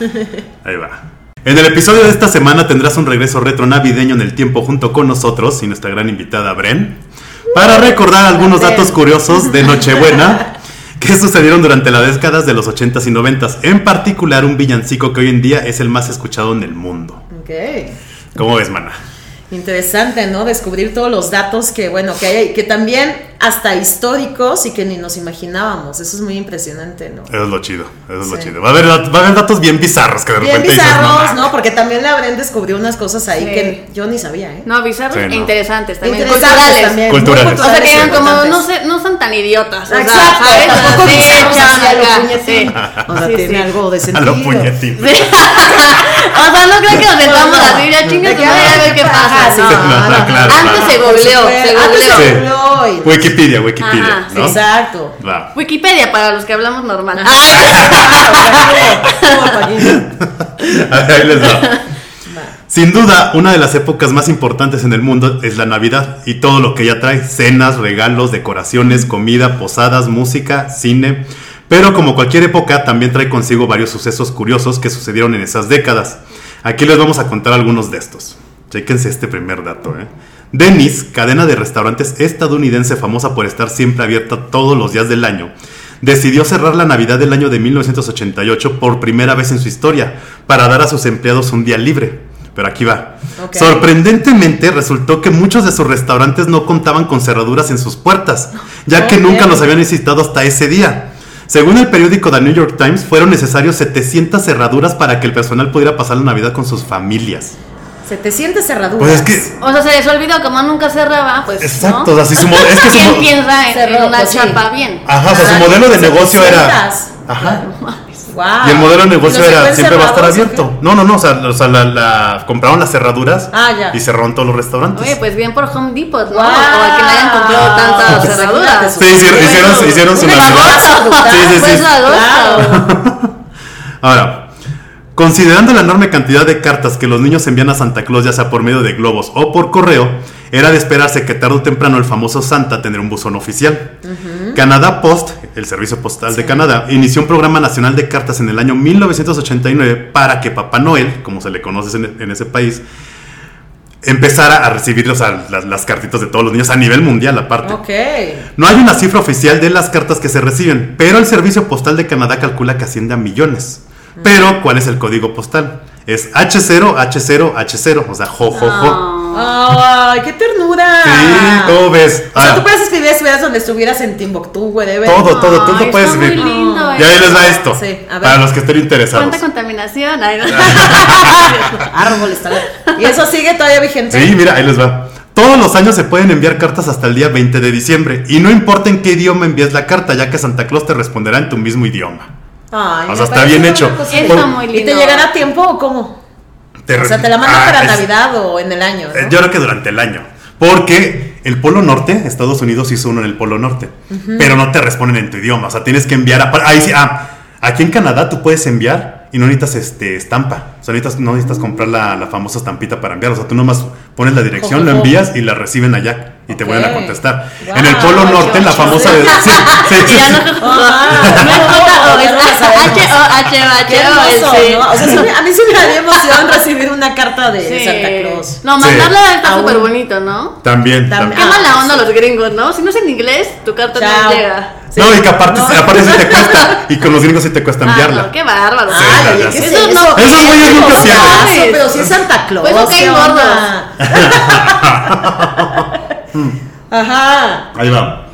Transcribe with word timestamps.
Ahí 0.64 0.76
va. 0.76 1.02
En 1.44 1.56
el 1.56 1.66
episodio 1.66 2.02
de 2.02 2.10
esta 2.10 2.28
semana 2.28 2.66
tendrás 2.66 2.96
un 2.96 3.06
regreso 3.06 3.40
retro 3.40 3.66
navideño 3.66 4.14
en 4.14 4.20
el 4.20 4.34
tiempo 4.34 4.62
junto 4.62 4.92
con 4.92 5.08
nosotros 5.08 5.62
y 5.62 5.66
nuestra 5.66 5.90
gran 5.90 6.08
invitada 6.08 6.52
Bren 6.52 6.98
para 7.54 7.78
recordar 7.78 8.26
algunos 8.26 8.60
datos 8.60 8.92
curiosos 8.92 9.50
de 9.50 9.62
Nochebuena 9.62 10.54
que 11.00 11.16
sucedieron 11.16 11.62
durante 11.62 11.90
las 11.90 12.14
décadas 12.14 12.44
de 12.44 12.52
los 12.52 12.68
80s 12.68 13.06
y 13.06 13.10
90s, 13.10 13.58
en 13.62 13.84
particular 13.84 14.44
un 14.44 14.56
villancico 14.56 15.12
que 15.12 15.20
hoy 15.22 15.28
en 15.30 15.40
día 15.40 15.58
es 15.60 15.80
el 15.80 15.88
más 15.88 16.10
escuchado 16.10 16.52
en 16.52 16.62
el 16.62 16.74
mundo. 16.74 17.22
Ok. 17.40 17.50
¿Cómo 18.36 18.56
ves, 18.56 18.68
mana? 18.68 18.92
Interesante, 19.50 20.26
¿no? 20.26 20.44
Descubrir 20.44 20.94
todos 20.94 21.10
los 21.10 21.30
datos 21.30 21.72
que, 21.72 21.88
bueno, 21.88 22.12
que 22.20 22.26
hay, 22.26 22.52
que 22.52 22.62
también 22.62 23.16
hasta 23.42 23.74
históricos 23.74 24.66
y 24.66 24.72
que 24.72 24.84
ni 24.84 24.98
nos 24.98 25.16
imaginábamos. 25.16 25.98
Eso 25.98 26.14
es 26.16 26.22
muy 26.22 26.36
impresionante, 26.36 27.08
¿no? 27.08 27.22
Eso 27.24 27.42
es 27.44 27.48
lo 27.48 27.58
chido, 27.62 27.86
eso 28.06 28.20
es 28.20 28.26
lo 28.28 28.36
Sí. 28.36 28.42
chido. 28.44 28.60
Va 28.60 28.68
a, 28.68 28.70
haber, 28.72 28.86
va 28.86 28.94
a 28.96 29.22
haber 29.22 29.34
datos 29.34 29.60
bien 29.60 29.80
bizarros 29.80 30.26
que 30.26 30.34
de 30.34 30.40
Bien 30.40 30.56
repente 30.56 30.72
dices, 30.74 30.84
bizarros, 30.86 31.34
"No, 31.34 31.42
¿no? 31.44 31.50
Porque 31.50 31.70
también 31.70 32.02
la 32.02 32.16
Bren 32.16 32.36
descubrió 32.36 32.76
unas 32.76 32.96
cosas 32.98 33.26
ahí 33.28 33.44
Sí. 33.46 33.50
que 33.50 33.88
yo 33.94 34.06
ni 34.06 34.18
sabía, 34.18 34.52
¿eh? 34.52 34.62
No, 34.66 34.82
bizarros 34.82 35.14
Sí, 35.14 35.20
e 35.20 35.28
no. 35.28 35.34
interesantes 35.36 35.98
también. 35.98 36.22
Interesantes 36.28 36.58
culturales. 36.58 36.86
también, 36.86 37.08
muy 37.10 37.18
Culturales. 37.20 37.60
O 37.60 37.64
sea, 37.64 37.72
que 37.74 37.80
culturales, 37.80 37.94
eran 37.96 38.10
como, 38.10 38.44
no, 38.44 38.62
sé, 38.62 38.84
no 38.84 39.02
son 39.02 39.18
tan 39.18 39.32
idiotas. 39.32 39.84
O 39.84 39.86
sea, 39.86 40.00
Exacto, 40.02 40.44
¿sabes? 40.44 40.66
tampoco 40.66 41.08
Sí, 41.08 41.16
bizarros 41.16 41.56
así 41.56 41.86
a 41.86 41.92
lo 41.94 42.20
puñetín. 42.20 42.44
sí. 42.68 42.74
O 43.08 43.16
sea, 43.18 43.26
Sí, 43.26 43.34
tiene 43.36 43.56
sí. 43.56 43.62
algo 43.62 43.90
de 43.90 43.96
A 43.96 44.00
sentido. 44.00 44.26
lo 44.26 44.42
puñetín. 44.42 44.98
Sí. 45.02 45.14
o 45.30 46.56
sea, 46.56 46.66
no 46.66 46.76
creo 46.86 46.98
que 47.00 47.26
nos 47.26 47.48
no. 47.48 47.56
así, 47.56 47.90
ya 47.90 48.06
chingas 48.06 48.34
a 48.34 48.82
ver 48.84 48.94
qué 48.94 49.02
pasa. 49.02 49.46
Antes 49.46 50.84
se 50.92 50.98
googleó, 50.98 51.40
se 51.48 51.74
googleó. 51.74 53.00
Wikipedia, 53.30 53.60
Wikipedia, 53.60 54.18
Ajá, 54.18 54.28
¿no? 54.34 54.46
Exacto. 54.46 55.16
Va. 55.26 55.52
Wikipedia 55.56 56.12
para 56.12 56.32
los 56.32 56.44
que 56.44 56.52
hablamos 56.52 56.84
normal. 56.84 57.18
Ahí 60.90 61.26
les 61.26 61.42
va. 61.42 61.80
Sin 62.66 62.92
duda, 62.92 63.32
una 63.34 63.50
de 63.50 63.58
las 63.58 63.74
épocas 63.74 64.12
más 64.12 64.28
importantes 64.28 64.84
en 64.84 64.92
el 64.92 65.02
mundo 65.02 65.40
es 65.42 65.56
la 65.56 65.66
Navidad 65.66 66.18
y 66.24 66.34
todo 66.34 66.60
lo 66.60 66.76
que 66.76 66.84
ella 66.84 67.00
trae, 67.00 67.24
cenas, 67.24 67.78
regalos, 67.78 68.30
decoraciones, 68.30 69.06
comida, 69.06 69.58
posadas, 69.58 70.06
música, 70.06 70.68
cine. 70.68 71.26
Pero 71.68 71.92
como 71.94 72.14
cualquier 72.14 72.44
época, 72.44 72.84
también 72.84 73.12
trae 73.12 73.28
consigo 73.28 73.66
varios 73.66 73.90
sucesos 73.90 74.30
curiosos 74.30 74.78
que 74.78 74.88
sucedieron 74.88 75.34
en 75.34 75.40
esas 75.40 75.68
décadas. 75.68 76.18
Aquí 76.62 76.84
les 76.84 76.96
vamos 76.96 77.18
a 77.18 77.26
contar 77.26 77.54
algunos 77.54 77.90
de 77.90 77.98
estos. 77.98 78.36
Chequense 78.70 79.08
este 79.08 79.26
primer 79.26 79.64
dato. 79.64 79.96
¿eh? 79.98 80.06
Denny's, 80.52 81.04
cadena 81.04 81.46
de 81.46 81.54
restaurantes 81.54 82.16
estadounidense 82.18 82.96
famosa 82.96 83.34
por 83.34 83.46
estar 83.46 83.70
siempre 83.70 84.04
abierta 84.04 84.48
todos 84.50 84.76
los 84.76 84.92
días 84.92 85.08
del 85.08 85.24
año, 85.24 85.52
decidió 86.02 86.44
cerrar 86.44 86.74
la 86.74 86.84
Navidad 86.84 87.18
del 87.18 87.32
año 87.32 87.50
de 87.50 87.60
1988 87.60 88.80
por 88.80 88.98
primera 88.98 89.34
vez 89.34 89.52
en 89.52 89.60
su 89.60 89.68
historia 89.68 90.20
para 90.46 90.66
dar 90.66 90.82
a 90.82 90.88
sus 90.88 91.06
empleados 91.06 91.52
un 91.52 91.64
día 91.64 91.78
libre. 91.78 92.30
Pero 92.54 92.66
aquí 92.66 92.84
va. 92.84 93.16
Sorprendentemente 93.52 94.72
resultó 94.72 95.22
que 95.22 95.30
muchos 95.30 95.64
de 95.64 95.70
sus 95.70 95.86
restaurantes 95.86 96.48
no 96.48 96.66
contaban 96.66 97.04
con 97.04 97.20
cerraduras 97.20 97.70
en 97.70 97.78
sus 97.78 97.94
puertas, 97.94 98.50
ya 98.86 99.06
que 99.06 99.18
nunca 99.18 99.46
los 99.46 99.62
habían 99.62 99.78
necesitado 99.78 100.20
hasta 100.20 100.42
ese 100.42 100.66
día. 100.66 101.12
Según 101.46 101.78
el 101.78 101.88
periódico 101.88 102.30
The 102.30 102.40
New 102.40 102.52
York 102.52 102.74
Times, 102.76 103.04
fueron 103.04 103.30
necesarios 103.30 103.76
700 103.76 104.42
cerraduras 104.42 104.94
para 104.94 105.20
que 105.20 105.28
el 105.28 105.32
personal 105.32 105.70
pudiera 105.70 105.96
pasar 105.96 106.16
la 106.16 106.24
Navidad 106.24 106.52
con 106.52 106.66
sus 106.66 106.84
familias. 106.84 107.52
700 108.10 108.64
cerraduras. 108.66 108.98
Pues 108.98 109.14
es 109.14 109.22
que 109.22 109.64
O 109.64 109.72
sea, 109.72 109.82
se 109.82 109.92
les 109.92 110.06
olvidó, 110.06 110.42
como 110.42 110.60
nunca 110.62 110.90
cerraba, 110.90 111.42
pues. 111.46 111.62
Exacto, 111.62 112.04
¿no? 112.06 112.12
o 112.12 112.16
sea, 112.16 112.24
si 112.26 112.36
su 112.36 112.46
mo- 112.46 112.56
es 112.56 112.64
que 112.80 112.90
su 112.90 112.96
¿Quién 112.98 113.12
mo- 113.12 113.18
piensa 113.20 113.68
en, 113.68 113.74
Cerró, 113.74 113.96
en 113.96 114.02
una 114.04 114.18
pues 114.18 114.30
sí. 114.30 114.38
chapa 114.38 114.68
bien? 114.70 115.02
Ajá, 115.06 115.32
o 115.32 115.34
sea, 115.34 115.46
su 115.46 115.54
modelo 115.64 115.88
de 115.88 115.98
negocio 115.98 116.44
era. 116.44 116.90
700. 116.90 117.00
Ajá. 117.28 117.62
Wow. 118.32 118.44
Y 118.66 118.70
el 118.70 118.78
modelo 118.78 119.02
de 119.02 119.08
negocio 119.08 119.40
¿Los 119.40 119.48
era 119.48 119.74
siempre 119.74 119.96
va 119.96 120.04
a 120.04 120.08
estar 120.08 120.24
abierto. 120.24 120.78
No, 120.82 120.94
no, 120.94 121.02
no, 121.02 121.16
o 121.16 121.18
sea, 121.18 121.32
o 121.32 121.52
sea, 121.52 121.66
la, 121.66 121.84
la- 121.84 122.44
compraron 122.46 122.78
las 122.78 122.90
cerraduras 122.90 123.48
Ah, 123.52 123.70
ya. 123.76 123.90
y 123.92 123.98
cerraron 123.98 124.34
todos 124.36 124.46
los 124.46 124.54
restaurantes. 124.56 125.04
Oye, 125.04 125.16
pues 125.16 125.34
bien 125.34 125.52
por 125.52 125.64
Home 125.64 125.92
Depot, 125.92 126.28
¿no? 126.30 126.34
Wow. 126.36 126.44
O 126.44 126.44
a 126.44 126.96
que 126.96 127.02
hayan 127.02 127.30
comprado 127.30 127.76
tantas 127.76 128.24
Pues 128.26 128.36
cerraduras. 128.36 128.96
Sí, 128.98 129.04
hicieron, 129.04 129.42
hicieron, 129.42 129.88
hicieron 129.88 130.16
su 130.18 130.26
Navidad. 130.28 130.80
Sí, 131.30 131.38
sí, 131.38 131.56
Pues 131.60 131.78
sí. 131.78 131.84
Ahora, 134.02 134.39
considerando 135.20 135.74
la 135.74 135.82
enorme 135.82 136.08
cantidad 136.08 136.46
de 136.46 136.62
cartas 136.62 136.96
que 136.96 137.06
los 137.06 137.20
niños 137.20 137.46
envían 137.46 137.68
a 137.68 137.74
Santa 137.74 138.06
Claus, 138.06 138.24
ya 138.24 138.32
sea 138.32 138.48
por 138.48 138.62
medio 138.62 138.80
de 138.80 138.94
globos 138.94 139.30
o 139.34 139.52
por 139.52 139.70
correo, 139.70 140.08
era 140.50 140.70
de 140.70 140.78
esperarse 140.78 141.26
que 141.26 141.34
tarde 141.34 141.56
o 141.56 141.60
temprano 141.62 141.98
el 141.98 142.06
famoso 142.06 142.40
Santa 142.40 142.80
tendría 142.80 143.02
un 143.02 143.10
buzón 143.10 143.36
oficial. 143.36 143.98
Canadá 144.56 145.02
Post, 145.02 145.32
el 145.56 145.66
servicio 145.66 146.00
postal 146.00 146.34
de 146.36 146.46
Canadá, 146.46 146.86
inició 146.88 147.20
un 147.20 147.28
programa 147.28 147.60
nacional 147.60 147.96
de 147.96 148.08
cartas 148.08 148.40
en 148.40 148.48
el 148.48 148.58
año 148.58 148.74
1989 148.74 150.08
para 150.10 150.40
que 150.40 150.50
Papá 150.50 150.78
Noel, 150.78 151.22
como 151.22 151.42
se 151.42 151.50
le 151.50 151.60
conoce 151.60 151.98
en, 151.98 152.16
en 152.18 152.30
ese 152.30 152.46
país, 152.46 152.80
empezara 154.02 154.64
a 154.64 154.70
recibir 154.70 155.06
las, 155.06 155.20
las 155.66 155.84
cartitas 155.84 156.22
de 156.22 156.28
todos 156.28 156.46
los 156.46 156.52
niños 156.54 156.70
a 156.70 156.76
nivel 156.76 157.02
mundial 157.02 157.36
aparte. 157.36 157.74
No 158.56 158.66
hay 158.66 158.76
una 158.76 158.94
cifra 158.94 159.20
oficial 159.20 159.60
de 159.60 159.68
las 159.68 159.90
cartas 159.90 160.18
que 160.18 160.30
se 160.30 160.40
reciben, 160.40 160.94
pero 160.96 161.18
el 161.18 161.26
Servicio 161.26 161.68
Postal 161.68 161.98
de 161.98 162.06
Canadá 162.06 162.38
calcula 162.38 162.78
que 162.78 162.84
asciende 162.84 163.12
a 163.12 163.18
millones. 163.18 163.82
Pero, 164.22 164.62
¿cuál 164.62 164.78
es 164.78 164.86
el 164.86 164.98
código 164.98 165.34
postal? 165.34 165.82
Es 166.06 166.32
H0, 166.32 166.96
H0, 166.96 167.54
H0, 167.54 168.04
o 168.08 168.14
sea, 168.14 168.26
jo, 168.26 168.50
jo, 168.50 168.68
jo. 168.70 169.34
Ay, 169.38 170.20
qué 170.24 170.32
ternura. 170.32 171.02
Sí, 171.04 171.10
¿cómo 171.66 171.90
ves? 171.90 172.24
O 172.34 172.40
sea, 172.40 172.52
Ah, 172.52 172.54
tú 172.56 172.62
puedes 172.62 172.80
escribir 172.80 173.06
si 173.08 173.12
estuvieras 173.12 173.40
donde 173.40 173.58
estuvieras 173.58 174.00
en 174.00 174.16
Timbuktu, 174.16 174.60
whatever. 174.70 175.08
todo, 175.08 175.38
todo, 175.40 175.64
tú 175.66 175.72
Ay, 175.78 175.84
lo 175.86 175.90
puedes 175.92 176.08
está 176.08 176.18
muy 176.18 176.26
escribir. 176.28 176.52
lindo 176.54 176.92
Y 176.98 177.02
ahí 177.02 177.20
les 177.20 177.34
va 177.36 177.46
esto, 177.46 177.76
Sí, 177.78 177.98
a 178.10 178.14
ver. 178.14 178.22
para 178.22 178.38
los 178.38 178.50
que 178.50 178.60
estén 178.60 178.78
interesados. 178.78 179.26
¿Cuánta 179.28 179.46
contaminación? 179.46 180.22
Ay, 180.22 180.38
no. 180.38 180.44
Árboles, 181.94 182.42
tal. 182.42 182.54
Y 182.98 183.04
eso 183.04 183.24
sigue 183.26 183.54
todavía 183.54 183.80
vigente. 183.80 184.20
Sí, 184.20 184.34
mira, 184.34 184.54
ahí 184.54 184.64
les 184.64 184.78
va. 184.78 185.08
Todos 185.34 185.58
los 185.58 185.74
años 185.76 185.94
se 185.94 186.04
pueden 186.04 186.30
enviar 186.32 186.58
cartas 186.58 186.88
hasta 186.88 187.06
el 187.06 187.14
día 187.14 187.28
20 187.28 187.60
de 187.60 187.70
diciembre. 187.70 188.24
Y 188.28 188.40
no 188.40 188.50
importa 188.50 188.90
en 188.90 189.00
qué 189.00 189.12
idioma 189.12 189.46
envíes 189.46 189.72
la 189.72 189.86
carta, 189.86 190.14
ya 190.14 190.28
que 190.28 190.38
Santa 190.38 190.66
Claus 190.66 190.86
te 190.86 190.94
responderá 190.94 191.38
en 191.38 191.48
tu 191.48 191.56
mismo 191.56 191.86
idioma. 191.86 192.39
Ay, 192.72 193.08
O 193.10 193.16
sea, 193.16 193.24
está 193.24 193.44
bien 193.44 193.64
hecho. 193.64 193.96
cosa 193.96 194.16
Está 194.18 194.34
Por- 194.34 194.46
muy 194.46 194.66
lindo. 194.66 194.80
¿Y 194.80 194.84
te 194.84 194.94
llegará 194.94 195.24
a 195.24 195.32
tiempo 195.32 195.62
o 195.62 195.78
cómo? 195.78 196.20
Te 196.86 196.98
O 197.00 197.04
sea, 197.04 197.20
te 197.20 197.28
la 197.28 197.36
mandan 197.38 197.60
Ah, 197.62 197.66
para 197.66 197.82
es- 197.84 197.90
Navidad 197.90 198.36
o 198.36 198.58
en 198.60 198.70
el 198.72 198.82
año. 198.82 199.08
¿no? 199.08 199.14
Eh, 199.14 199.26
Yo 199.30 199.38
creo 199.38 199.50
que 199.50 199.58
durante 199.58 199.88
el 199.90 199.98
año. 199.98 200.22
Porque 200.58 201.40
el 201.44 201.60
Polo 201.60 201.82
Norte, 201.82 202.22
Estados 202.26 202.60
Unidos 202.62 202.92
hizo 202.92 203.08
uno 203.08 203.20
en 203.20 203.26
el 203.26 203.36
Polo 203.36 203.58
Norte. 203.58 203.88
Pero 204.38 204.56
no 204.56 204.70
te 204.72 204.80
responden 204.80 205.16
en 205.24 205.30
tu 205.30 205.38
idioma. 205.38 205.68
O 205.68 205.70
sea, 205.70 205.84
tienes 205.84 206.06
que 206.06 206.14
enviar. 206.14 206.40
a- 206.42 206.68
Ahí 206.68 206.80
sí, 206.80 206.92
ah, 206.94 207.28
aquí 207.60 207.82
en 207.82 207.90
Canadá 207.90 208.28
tú 208.28 208.42
puedes 208.42 208.66
enviar 208.66 209.28
y 209.32 209.38
no 209.38 209.46
necesitas 209.46 209.74
este, 209.76 210.16
estampa. 210.16 210.74
O 210.80 210.84
sea, 210.84 210.92
necesitas- 210.94 211.18
no 211.18 211.32
necesitas 211.32 211.58
comprar 211.58 211.88
la, 211.88 212.14
la 212.16 212.26
famosa 212.26 212.58
estampita 212.58 213.00
para 213.00 213.14
enviar. 213.14 213.32
O 213.32 213.36
sea, 213.36 213.48
tú 213.48 213.54
nomás 213.54 213.84
pones 214.14 214.34
la 214.34 214.42
dirección, 214.42 214.84
lo 214.84 214.90
Ojo. 214.92 214.98
envías 214.98 215.32
y 215.34 215.40
la 215.40 215.54
reciben 215.54 215.94
allá. 215.94 216.34
Y 216.50 216.54
te 216.56 216.64
Ok. 216.64 216.68
vuelven 216.70 216.90
a 216.90 216.94
contestar. 216.94 217.46
Wow, 217.66 217.76
en 217.76 217.86
el 217.86 217.96
Polo 217.96 218.24
Norte, 218.24 218.60
la 218.60 218.72
famosa. 218.72 219.12
de- 219.12 219.24
sí, 219.44 219.50
sí, 219.88 219.94
sí, 220.06 220.16
ya 220.16 220.26
sí. 220.26 220.32
no. 220.60 220.72
Ajá. 220.72 221.44
No 221.44 221.52
importa, 221.52 222.14
o 222.14 222.18
es 222.18 222.24
Ya 222.24 222.32
lo 222.32 222.40
sabemos. 222.40 222.90
H 222.90 223.12
O 223.12 223.22
H 223.22 223.46
O 223.46 223.48
Qué 223.88 223.96
H 223.96 223.96
O 223.96 223.98
hermoso, 224.10 224.48
sí. 224.56 224.62
¿no? 224.72 224.78
O 224.90 224.92
sea, 224.96 225.06
sí 225.08 225.16
me- 225.16 225.30
a 225.30 225.42
mí 225.42 225.50
sí 225.52 225.62
me 225.66 225.72
daría 225.78 225.98
emoción 225.98 226.48
recibir 226.52 226.90
una 226.90 227.14
carta 227.14 227.50
de 227.52 227.60
Sí. 227.68 227.84
Santa 227.84 228.08
Claus. 228.20 228.58
No, 228.64 228.78
Sí. 228.80 228.84
mandarla 228.84 229.34
está 229.36 229.54
súper 229.54 229.78
bonito, 229.78 230.18
¿no? 230.20 230.58
También. 230.64 231.08
También. 231.08 231.40
Qué 231.40 231.46
mala 231.46 231.68
Ah, 231.72 231.78
onda 231.82 231.94
sí. 231.94 232.00
los 232.00 232.10
gringos, 232.14 232.50
¿no? 232.52 232.72
Si 232.72 232.82
no 232.82 232.90
es 232.90 232.96
en 232.96 233.08
inglés, 233.10 233.48
tu 233.64 233.72
carta 233.74 234.00
Chao. 234.00 234.24
no 234.24 234.30
llega. 234.32 234.72
Sí. 234.92 235.00
No, 235.00 235.06
y 235.14 235.20
que 235.20 235.28
aparte, 235.28 235.60
No. 235.60 235.66
aparte 235.66 236.02
sí 236.04 236.10
te 236.18 236.26
cuesta. 236.28 236.80
Y 236.88 236.96
con 236.96 237.12
los 237.12 237.22
gringos 237.22 237.44
sí 237.44 237.50
te 237.50 237.62
cuesta 237.62 237.84
Ah, 237.86 237.90
enviarla. 237.90 238.22
no, 238.22 238.32
qué 238.32 238.42
bárbaro. 238.42 238.90
Sí, 238.90 238.96
Ay, 239.08 239.24
ya, 239.24 239.30
oye, 239.30 239.38
ya 239.44 239.50
¿qué 239.50 239.58
sé. 239.58 239.64
es 239.66 239.72
Eso 239.72 239.86
no- 239.86 239.90
eso? 240.00 240.16
Esos 240.18 240.46
güeyes 240.46 240.74
nunca 240.74 240.94
Pero 241.70 241.88
si 241.88 242.00
es 242.00 242.08
Santa 242.08 242.46
Claus. 242.48 242.68
Pues 242.68 242.86
caen 242.88 243.14
¿qué 246.32 246.38
gordos. 246.38 246.52
onda? 246.54 246.70
Ajá. 246.90 247.72
Ahí 247.76 247.90
va. 247.90 248.26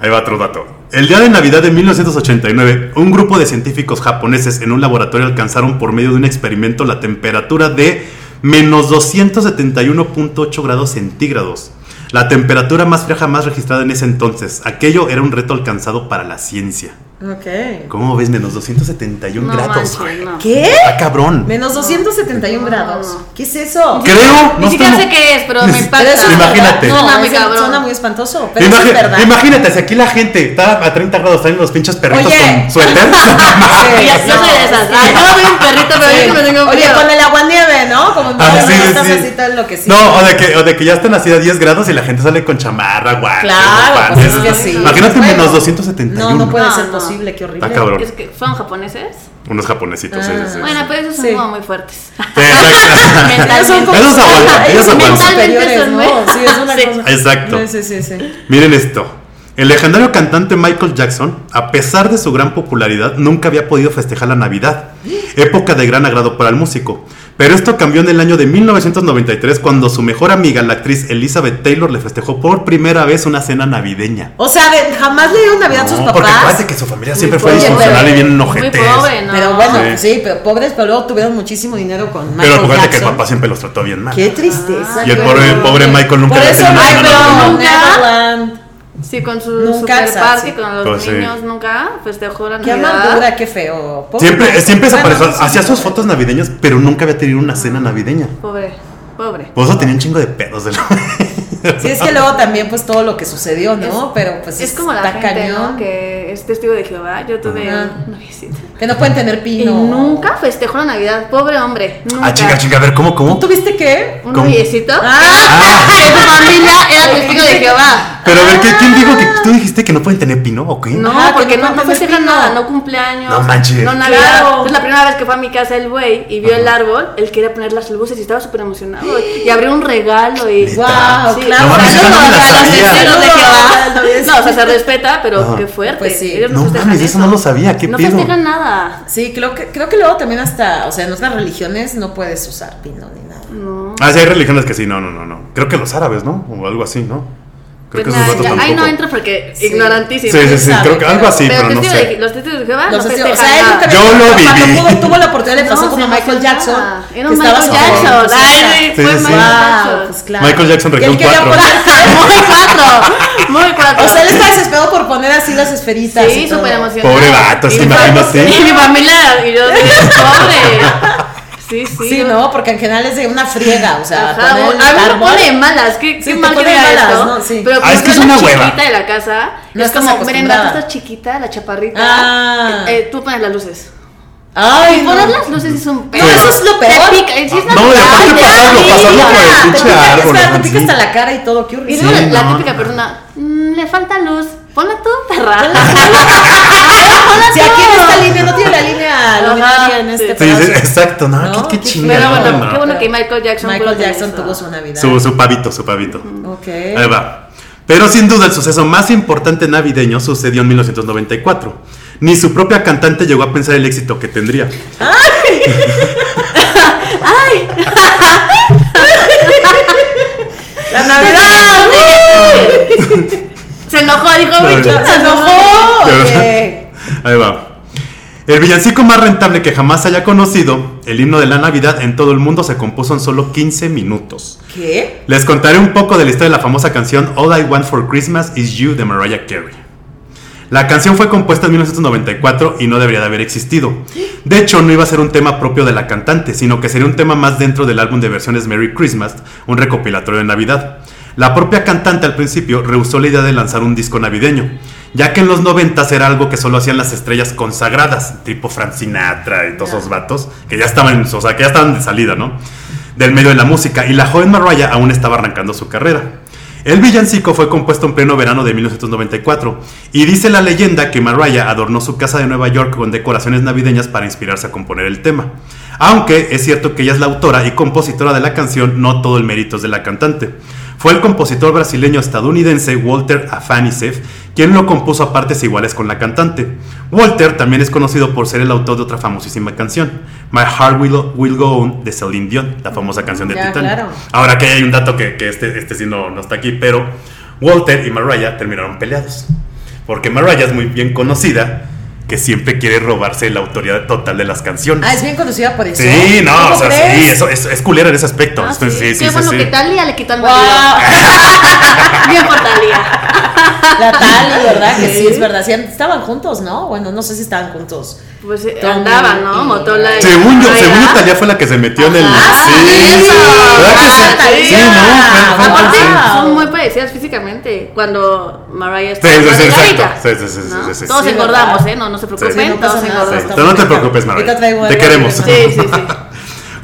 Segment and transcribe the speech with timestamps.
[0.00, 0.66] Ahí va otro dato.
[0.92, 5.78] El día de Navidad de 1989, un grupo de científicos japoneses en un laboratorio alcanzaron
[5.78, 8.06] por medio de un experimento la temperatura de
[8.42, 11.72] menos 271.8 grados centígrados.
[12.12, 14.62] La temperatura más fría jamás registrada en ese entonces.
[14.64, 16.94] Aquello era un reto alcanzado para la ciencia.
[17.24, 17.88] Ok.
[17.88, 18.28] ¿Cómo ves?
[18.28, 19.98] Menos 271 No grados.
[19.98, 20.38] manches, no.
[20.38, 20.62] ¿Qué?
[20.62, 21.46] Está cabrón.
[21.46, 23.16] Menos 271 grados.
[23.34, 24.02] ¿Qué es eso?
[24.04, 24.54] Creo.
[24.58, 26.10] Ni no siquiera estamos- sé qué es, pero me impacta.
[26.20, 26.88] Pero Imagínate.
[26.88, 27.58] No, muy ese cabrón.
[27.58, 28.50] Suena muy espantoso.
[28.52, 29.18] Pero eso es verdad.
[29.22, 32.62] Imagínate, si aquí la gente está a 30 grados, traen los pinches perritos Oye.
[32.62, 32.94] con suéter.
[33.04, 34.88] Yo, yo no, soy de esas.
[34.88, 34.94] sí.
[34.94, 36.26] Ay, no soy un perrito, pero Sí.
[36.26, 38.14] yo me tengo Oye, con el aguanieve, ¿no?
[38.14, 39.12] Como en Ah, sí, estás sí.
[39.12, 39.96] así todo enloquecido.
[39.96, 42.02] No, o de, que, o de que ya están así a 10 grados y la
[42.02, 44.70] gente sale con chamarra, guantes, Claro, pues es que sí.
[44.76, 46.20] Imagínate menos 271.
[46.30, 46.92] No, no puede No, ser no.
[47.14, 47.66] Posible, qué horrible.
[47.66, 48.02] Está cabrón.
[48.02, 49.16] ¿Es que ¿Fueron japoneses?
[49.48, 50.60] Unos japonesitos, sí, sí, sí.
[50.60, 51.32] Bueno, pero esos son Sí.
[51.34, 52.12] como muy fuertes.
[52.36, 55.30] Ellos son como Esos aguantan, ellos ellos son aguantan.
[55.30, 55.96] superiores, ¿no?
[55.98, 56.86] Mentalmente Sí, es una Sí.
[56.86, 57.12] cosa.
[57.12, 57.66] Exacto.
[57.68, 58.32] Sí, sí, sí.
[58.48, 59.06] Miren esto.
[59.56, 64.28] El legendario cantante Michael Jackson, a pesar de su gran popularidad, nunca había podido festejar
[64.28, 64.86] la Navidad,
[65.36, 67.06] época de gran agrado para el músico.
[67.36, 71.62] Pero esto cambió en el año de 1993 cuando su mejor amiga, la actriz Elizabeth
[71.64, 74.32] Taylor, le festejó por primera vez una cena navideña.
[74.36, 76.36] O sea, de- jamás le dieron Navidad a sus No, porque papás.
[76.38, 79.32] acuérdate que su familia siempre fue pobre, disfuncional pero y bien Muy pobre, ¿no?
[79.32, 80.08] Pero bueno, Sí.
[80.14, 80.20] sí.
[80.22, 83.16] pero pobres, pero luego tuvieron muchísimo dinero con Michael Pero acuérdate que el Jackson.
[83.16, 84.14] papá siempre los trató bien mal.
[84.14, 85.02] Qué tristeza.
[85.04, 85.62] Y el pobre, horror.
[85.64, 87.48] pobre Michael nunca Por había eso tenido una cena Michael navideña.
[87.50, 87.96] nunca.
[87.96, 88.63] Neverland.
[89.02, 90.52] Sí, con su Nunca, super sí.
[90.52, 91.10] con los Pues sí.
[91.10, 93.00] niños, nunca festejó la Qué Navidad.
[93.02, 94.06] amargura, qué feo.
[94.10, 95.68] Pobre Siempre, siempre se apareció, sí, hacía sí.
[95.68, 98.28] sus fotos navideñas, pero nunca había tenido una cena navideña.
[98.40, 98.72] Pobre,
[99.16, 99.44] pobre.
[99.54, 100.72] Por eso tenía un chingo de pedos de
[101.80, 104.12] Sí, es que luego también, pues todo lo que sucedió, ¿no?
[104.14, 105.72] Pero pues Es como la gente, cañón.
[105.72, 105.76] ¿no?
[105.76, 107.24] Que es testigo de Jehová.
[107.26, 108.56] Yo tuve un noviecito.
[108.78, 109.72] Que no pueden tener Y pino.
[109.72, 111.30] nunca festejó la Navidad.
[111.30, 112.02] Pobre hombre.
[112.10, 112.26] Nunca.
[112.26, 113.38] Ah, chinga, chinga, a ver, ¿cómo, cómo?
[113.38, 114.20] ¿Tú tuviste qué?
[114.24, 114.92] Un noviecito.
[115.02, 118.10] Ah, Que su familia era testigo de Jehová.
[118.24, 120.80] Pero a ver, ¿qué- ¿quién dijo que tú dijiste que no pueden tener pino o
[120.80, 120.90] qué?
[120.90, 122.32] No, que porque no no, festejan pino.
[122.34, 123.30] nada, no cumpleaños.
[123.30, 123.84] No manches.
[123.84, 124.18] No Navidad.
[124.40, 124.66] Claro.
[124.66, 127.10] Es la primera vez que fue a mi casa el güey y vio el árbol.
[127.18, 129.06] Él quería poner las luces y estaba súper emocionado.
[129.44, 130.64] Y abrió un regalo y.
[130.74, 130.86] Wow,
[131.34, 131.53] Sí, claro.
[131.62, 134.24] No mames, saludos esa no de Jehová.
[134.26, 135.56] No, o sea, se respeta, pero Ajá.
[135.56, 135.98] qué fuerte.
[135.98, 136.32] Pues sí.
[136.32, 138.10] Ellos No mames, eso no lo sabía, ¿qué no pedo?
[138.10, 139.02] festejan nada.
[139.06, 142.46] Sí, creo que, creo que luego también hasta, o sea, en otras religiones no puedes
[142.48, 143.40] usar pino ni nada.
[143.50, 143.94] No.
[144.00, 145.40] Ah, sí, hay religiones que sí, no, no, no, no.
[145.54, 146.44] Creo que los árabes, ¿no?
[146.50, 147.24] O algo así, ¿no?
[147.94, 149.66] Creo Pues que nada, no entro porque Sí.
[149.66, 150.32] ignorantísimo.
[150.32, 152.18] Sí, sí, sí, sabe, creo que algo así, Pero pero no testigo de- sé.
[152.20, 154.76] los testigos de Jehová Los no testigos- o sea, él Yo lo cuando viví.
[154.78, 156.40] tuvo, tuvo la oportunidad le pasó No, como Michael.
[156.40, 156.74] Jackson.
[157.14, 158.26] Era que un estaba Michael Jackson.
[158.34, 159.04] Ay, fue.
[159.04, 160.00] Michael Jackson.
[160.08, 160.46] pues claro.
[160.46, 161.44] Michael Jackson quería 4.
[161.44, 161.64] poner-
[162.26, 163.14] Muy cuatro.
[163.48, 164.04] Muy cuatro.
[164.04, 166.24] O sea, él estaba desesperado por poner así las esferitas.
[166.32, 167.14] Sí, súper emocionado.
[167.14, 168.38] Pobre vato, imagínate.
[168.50, 171.23] Y mi familia, y yo pobre.
[171.74, 172.08] Sí, sí.
[172.08, 175.12] Sí, no, porque en general es de una friega, o sea, Ajá, poner a mí
[175.12, 177.24] me pone de malas, qué, Sí, qué mal que malas, esto.
[177.24, 177.42] ¿no?
[177.42, 177.62] Sí.
[177.64, 178.64] Pero Ah, es que es una hueva.
[178.66, 182.84] chiquita de la casa, No es como, miren, la estás chiquita, la chaparrita, Ah.
[182.86, 183.90] eh, eh, tú pones las luces.
[184.56, 185.10] Ay, Y no.
[185.10, 186.22] poner las luces es un pedo.
[186.24, 186.92] No, eso es lo peor.
[186.92, 189.90] Te pica, No, y aparte pasarlo, pasarlo por el pinche
[190.44, 190.62] árbol.
[190.62, 192.02] te pica hasta la cara y todo, qué Y horrible.
[192.04, 195.56] luego Sí, la, típica persona, "Mm, le falta luz, ponla tú, perra.
[197.54, 198.33] Si aquí en esta línea
[200.38, 200.44] sí.
[200.66, 202.18] Sí, exacto, no, No, qué, qué qué chingada.
[202.18, 202.70] Pero bueno, no.
[202.72, 204.42] qué bueno que Michael Jackson Michael Jackson eso.
[204.42, 205.00] tuvo su Navidad.
[205.00, 206.18] Su, su pavito, su pavito.
[206.46, 206.68] Ok.
[206.68, 207.48] Ahí va.
[207.86, 211.74] Pero sin duda el suceso más importante navideño sucedió en 1994.
[212.20, 214.70] Ni su propia cantante llegó a pensar el éxito que tendría.
[220.92, 221.86] La Navidad.
[223.90, 226.04] Se enojó, dijo, Ay, "Bicho, Se enojó.
[227.24, 227.68] Ahí va.
[228.46, 232.30] El villancico más rentable que jamás haya conocido, el himno de la Navidad en todo
[232.30, 234.60] el mundo se compuso en solo 15 minutos.
[234.74, 235.22] ¿Qué?
[235.26, 238.06] Les contaré un poco de la historia de la famosa canción All I Want for
[238.06, 239.72] Christmas Is You de Mariah Carey.
[240.68, 243.94] La canción fue compuesta en 1994 y no debería de haber existido.
[244.44, 247.06] De hecho, no iba a ser un tema propio de la cantante, sino que sería
[247.06, 249.36] un tema más dentro del álbum de versiones Merry Christmas,
[249.66, 250.98] un recopilatorio de Navidad.
[251.36, 254.70] La propia cantante al principio rehusó la idea de lanzar un disco navideño,
[255.14, 258.92] ya que en los 90 era algo que solo hacían las estrellas consagradas, tipo Frank
[258.92, 262.34] Sinatra y todos esos vatos, que ya estaban, o sea, que ya estaban de salida,
[262.34, 262.52] ¿no?
[263.16, 266.40] Del medio de la música, y la joven Mariah aún estaba arrancando su carrera.
[266.84, 269.80] El villancico fue compuesto en pleno verano de 1994
[270.12, 274.06] y dice la leyenda que Mariah adornó su casa de Nueva York con decoraciones navideñas
[274.06, 275.46] para inspirarse a componer el tema.
[275.98, 279.38] Aunque es cierto que ella es la autora y compositora de la canción, no todo
[279.38, 280.56] el mérito es de la cantante.
[280.98, 284.18] Fue el compositor brasileño estadounidense Walter Afanasieff
[284.54, 286.76] quien lo compuso a partes iguales con la cantante.
[287.10, 290.10] Walter también es conocido por ser el autor de otra famosísima canción,
[290.50, 293.92] My Heart Will, Will Go On de Celine Dion, la famosa canción de Ya, Titanic.
[293.92, 294.08] claro.
[294.32, 297.06] Ahora que hay un dato que, que este, este sí no, no está aquí, pero
[297.60, 299.46] Walter y Mariah terminaron peleados.
[300.06, 301.90] Porque Mariah es muy bien conocida
[302.28, 305.04] que siempre quiere robarse la autoridad total de las canciones.
[305.08, 306.02] Ah, es bien conocida por eso.
[306.02, 307.24] sí, no, ¿Cómo o sea, crees?
[307.24, 308.64] sí, eso es, es culera en ese aspecto.
[308.66, 308.90] Ah, sí.
[308.90, 309.58] sí, sí, Qué sí, bueno sí.
[309.58, 310.42] que Talia le quitó Wow.
[310.42, 310.64] marido.
[312.30, 313.00] Bien por Talia.
[314.00, 314.96] La Tali, ¿verdad?
[314.96, 315.26] Que sí, Sí.
[315.28, 315.62] es verdad.
[315.64, 316.86] Sí, estaban juntos, ¿no?
[316.88, 318.18] Bueno, no sé si estaban juntos.
[318.46, 319.62] Pues eh, Tommy andaban, ¿no?
[319.62, 322.24] y- Motola y Según yo, según yo, Talía fue la que se metió en el.
[322.26, 322.74] Ah, sí,
[323.14, 323.32] eso.
[323.80, 324.36] ¿Verdad que sí?
[324.36, 324.78] Talía.
[325.92, 327.90] Sí, no, son muy parecidas físicamente.
[327.94, 330.84] Cuando Mariah está sí, sí, Sí, sí, sí, sí, ¿no?
[330.86, 331.30] sí, sí, Todos sí.
[331.30, 331.88] engordamos, ¿verdad?
[331.92, 331.96] ¿eh?
[331.96, 333.56] No, no se Sí, preocupen, todos engordamos.
[333.56, 334.58] no te preocupes, Mariah.
[334.88, 335.32] Te queremos.
[335.34, 336.02] Sí, sí, sí.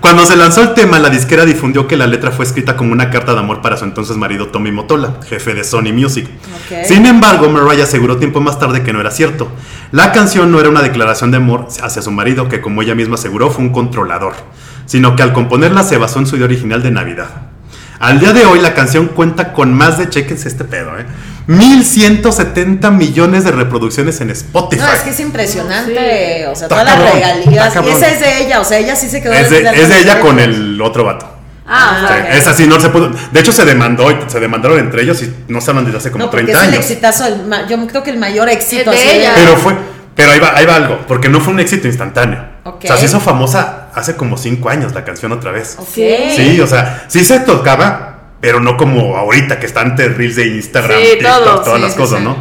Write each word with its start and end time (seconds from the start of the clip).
Cuando 0.00 0.25
se 0.25 0.35
lanzó 0.35 0.62
el 0.62 0.73
tema, 0.73 0.99
la 0.99 1.11
disquera 1.11 1.45
difundió 1.45 1.87
que 1.87 1.97
la 1.97 2.07
letra 2.07 2.30
fue 2.30 2.47
escrita 2.47 2.75
como 2.75 2.92
una 2.92 3.11
carta 3.11 3.35
de 3.35 3.40
amor 3.40 3.61
para 3.61 3.76
su 3.76 3.85
entonces 3.85 4.16
marido 4.16 4.49
Tommy 4.49 4.73
Motola, 4.73 5.21
jefe 5.28 5.52
de 5.52 5.62
Sony 5.62 5.92
Music. 5.92 6.26
Sin 6.85 7.04
embargo, 7.04 7.50
Mariah 7.50 7.85
aseguró 7.85 8.16
tiempo 8.16 8.40
más 8.40 8.59
tarde 8.59 8.83
que 8.83 8.95
no 8.95 9.00
era 9.00 9.11
cierto. 9.11 9.52
La 9.92 10.12
canción 10.12 10.50
no 10.50 10.59
era 10.59 10.71
una 10.71 10.80
declaración 10.80 11.30
de 11.30 11.37
amor 11.37 11.69
hacia 11.83 12.00
su 12.00 12.11
marido, 12.11 12.49
que 12.49 12.62
como 12.62 12.80
ella 12.80 12.95
misma 12.95 13.16
aseguró 13.16 13.50
fue 13.50 13.62
un 13.62 13.73
controlador, 13.73 14.33
sino 14.87 15.16
que 15.16 15.23
al 15.23 15.35
componerla 15.35 15.83
se 15.83 15.99
basó 15.99 16.19
en 16.19 16.26
su 16.26 16.37
idea 16.37 16.47
original 16.47 16.83
de 16.83 16.90
Navidad. 16.92 17.50
Al 18.00 18.19
día 18.19 18.33
de 18.33 18.47
hoy 18.47 18.61
la 18.61 18.73
canción 18.75 19.09
cuenta 19.09 19.52
con 19.52 19.75
más 19.75 19.99
de, 19.99 20.09
chequense 20.09 20.49
este 20.49 20.64
pedo, 20.64 20.99
¿eh? 20.99 21.04
1170 21.47 22.90
millones 22.90 23.45
de 23.45 23.52
reproducciones 23.52 24.21
en 24.23 24.30
Spotify. 24.30 24.83
No, 24.83 24.92
es 24.92 25.00
que 25.00 25.11
es 25.11 25.21
impresionante. 25.21 26.40
Sí. 26.40 26.45
O 26.45 26.57
sea, 26.57 26.69
todas 26.69 26.85
las 26.85 26.99
regalías. 26.99 27.75
Y 27.76 27.88
esa 27.90 28.09
es 28.09 28.21
de 28.21 28.45
ella. 28.47 28.61
O 28.61 28.64
sea, 28.64 28.78
ella 28.78 28.97
sí 28.97 29.09
se 29.09 29.21
quedó 29.21 29.33
es 29.35 29.50
de, 29.50 29.59
es 29.61 29.88
de 29.90 29.99
ella 30.00 30.21
con 30.21 30.38
el 30.38 30.80
otro 30.80 31.04
vato. 31.04 31.28
Ah, 31.66 31.99
o 32.00 32.04
O 32.04 32.09
sea, 32.09 32.16
sea, 32.16 32.26
ok. 32.26 32.35
Es 32.35 32.47
así, 32.47 32.66
no 32.66 32.80
se 32.80 32.88
pudo. 32.88 33.11
De 33.11 33.40
hecho, 33.40 33.52
se 33.52 33.64
demandó 33.66 34.11
y 34.11 34.16
se 34.28 34.40
demandaron 34.40 34.78
entre 34.78 35.02
ellos 35.02 35.23
y 35.23 35.33
no 35.49 35.61
se 35.61 35.71
hablan 35.71 35.85
desde 35.85 35.99
hace 35.99 36.11
como 36.11 36.25
No, 36.25 36.30
porque 36.30 36.47
30 36.47 36.62
es 36.62 36.69
el 36.69 36.75
años. 36.75 36.85
exitazo. 36.90 37.26
el 37.26 37.69
yo 37.69 37.87
creo 37.87 38.02
que 38.02 38.11
el 38.11 38.19
mayor 38.19 38.49
éxito 38.49 38.90
Es 38.90 39.04
de 39.04 39.19
ella. 39.21 39.33
Pero 39.35 39.57
fue. 39.57 39.75
Pero 40.16 40.33
ahí 40.33 40.40
va, 40.40 40.57
ahí 40.57 40.66
va 40.66 40.76
algo, 40.76 41.00
porque 41.07 41.28
no 41.28 41.40
fue 41.40 41.52
un 41.52 41.61
éxito 41.61 41.87
instantáneo. 41.87 42.45
O 42.64 42.79
sea, 42.81 42.97
se 42.97 43.07
hizo 43.07 43.21
famosa 43.21 43.88
hace 43.95 44.17
como 44.17 44.37
5 44.37 44.69
años 44.69 44.95
la 44.95 45.05
canción 45.05 45.33
otra 45.33 45.50
vez. 45.50 45.76
Sí. 45.93 46.61
O 46.61 46.67
sea, 46.67 47.05
sí 47.09 47.25
se 47.25 47.40
tocaba, 47.40 48.33
pero 48.40 48.61
no 48.61 48.76
como 48.76 49.17
ahorita 49.17 49.59
que 49.59 49.67
están 49.67 49.97
reels 49.97 50.37
de 50.37 50.47
Instagram, 50.49 50.99
Sí, 51.00 51.07
TikTok, 51.12 51.45
todo. 51.45 51.61
todas 51.62 51.76
Sí, 51.76 51.83
las 51.83 51.93
sí, 51.93 51.99
cosas, 51.99 52.19
sí. 52.19 52.25
¿no? 52.25 52.37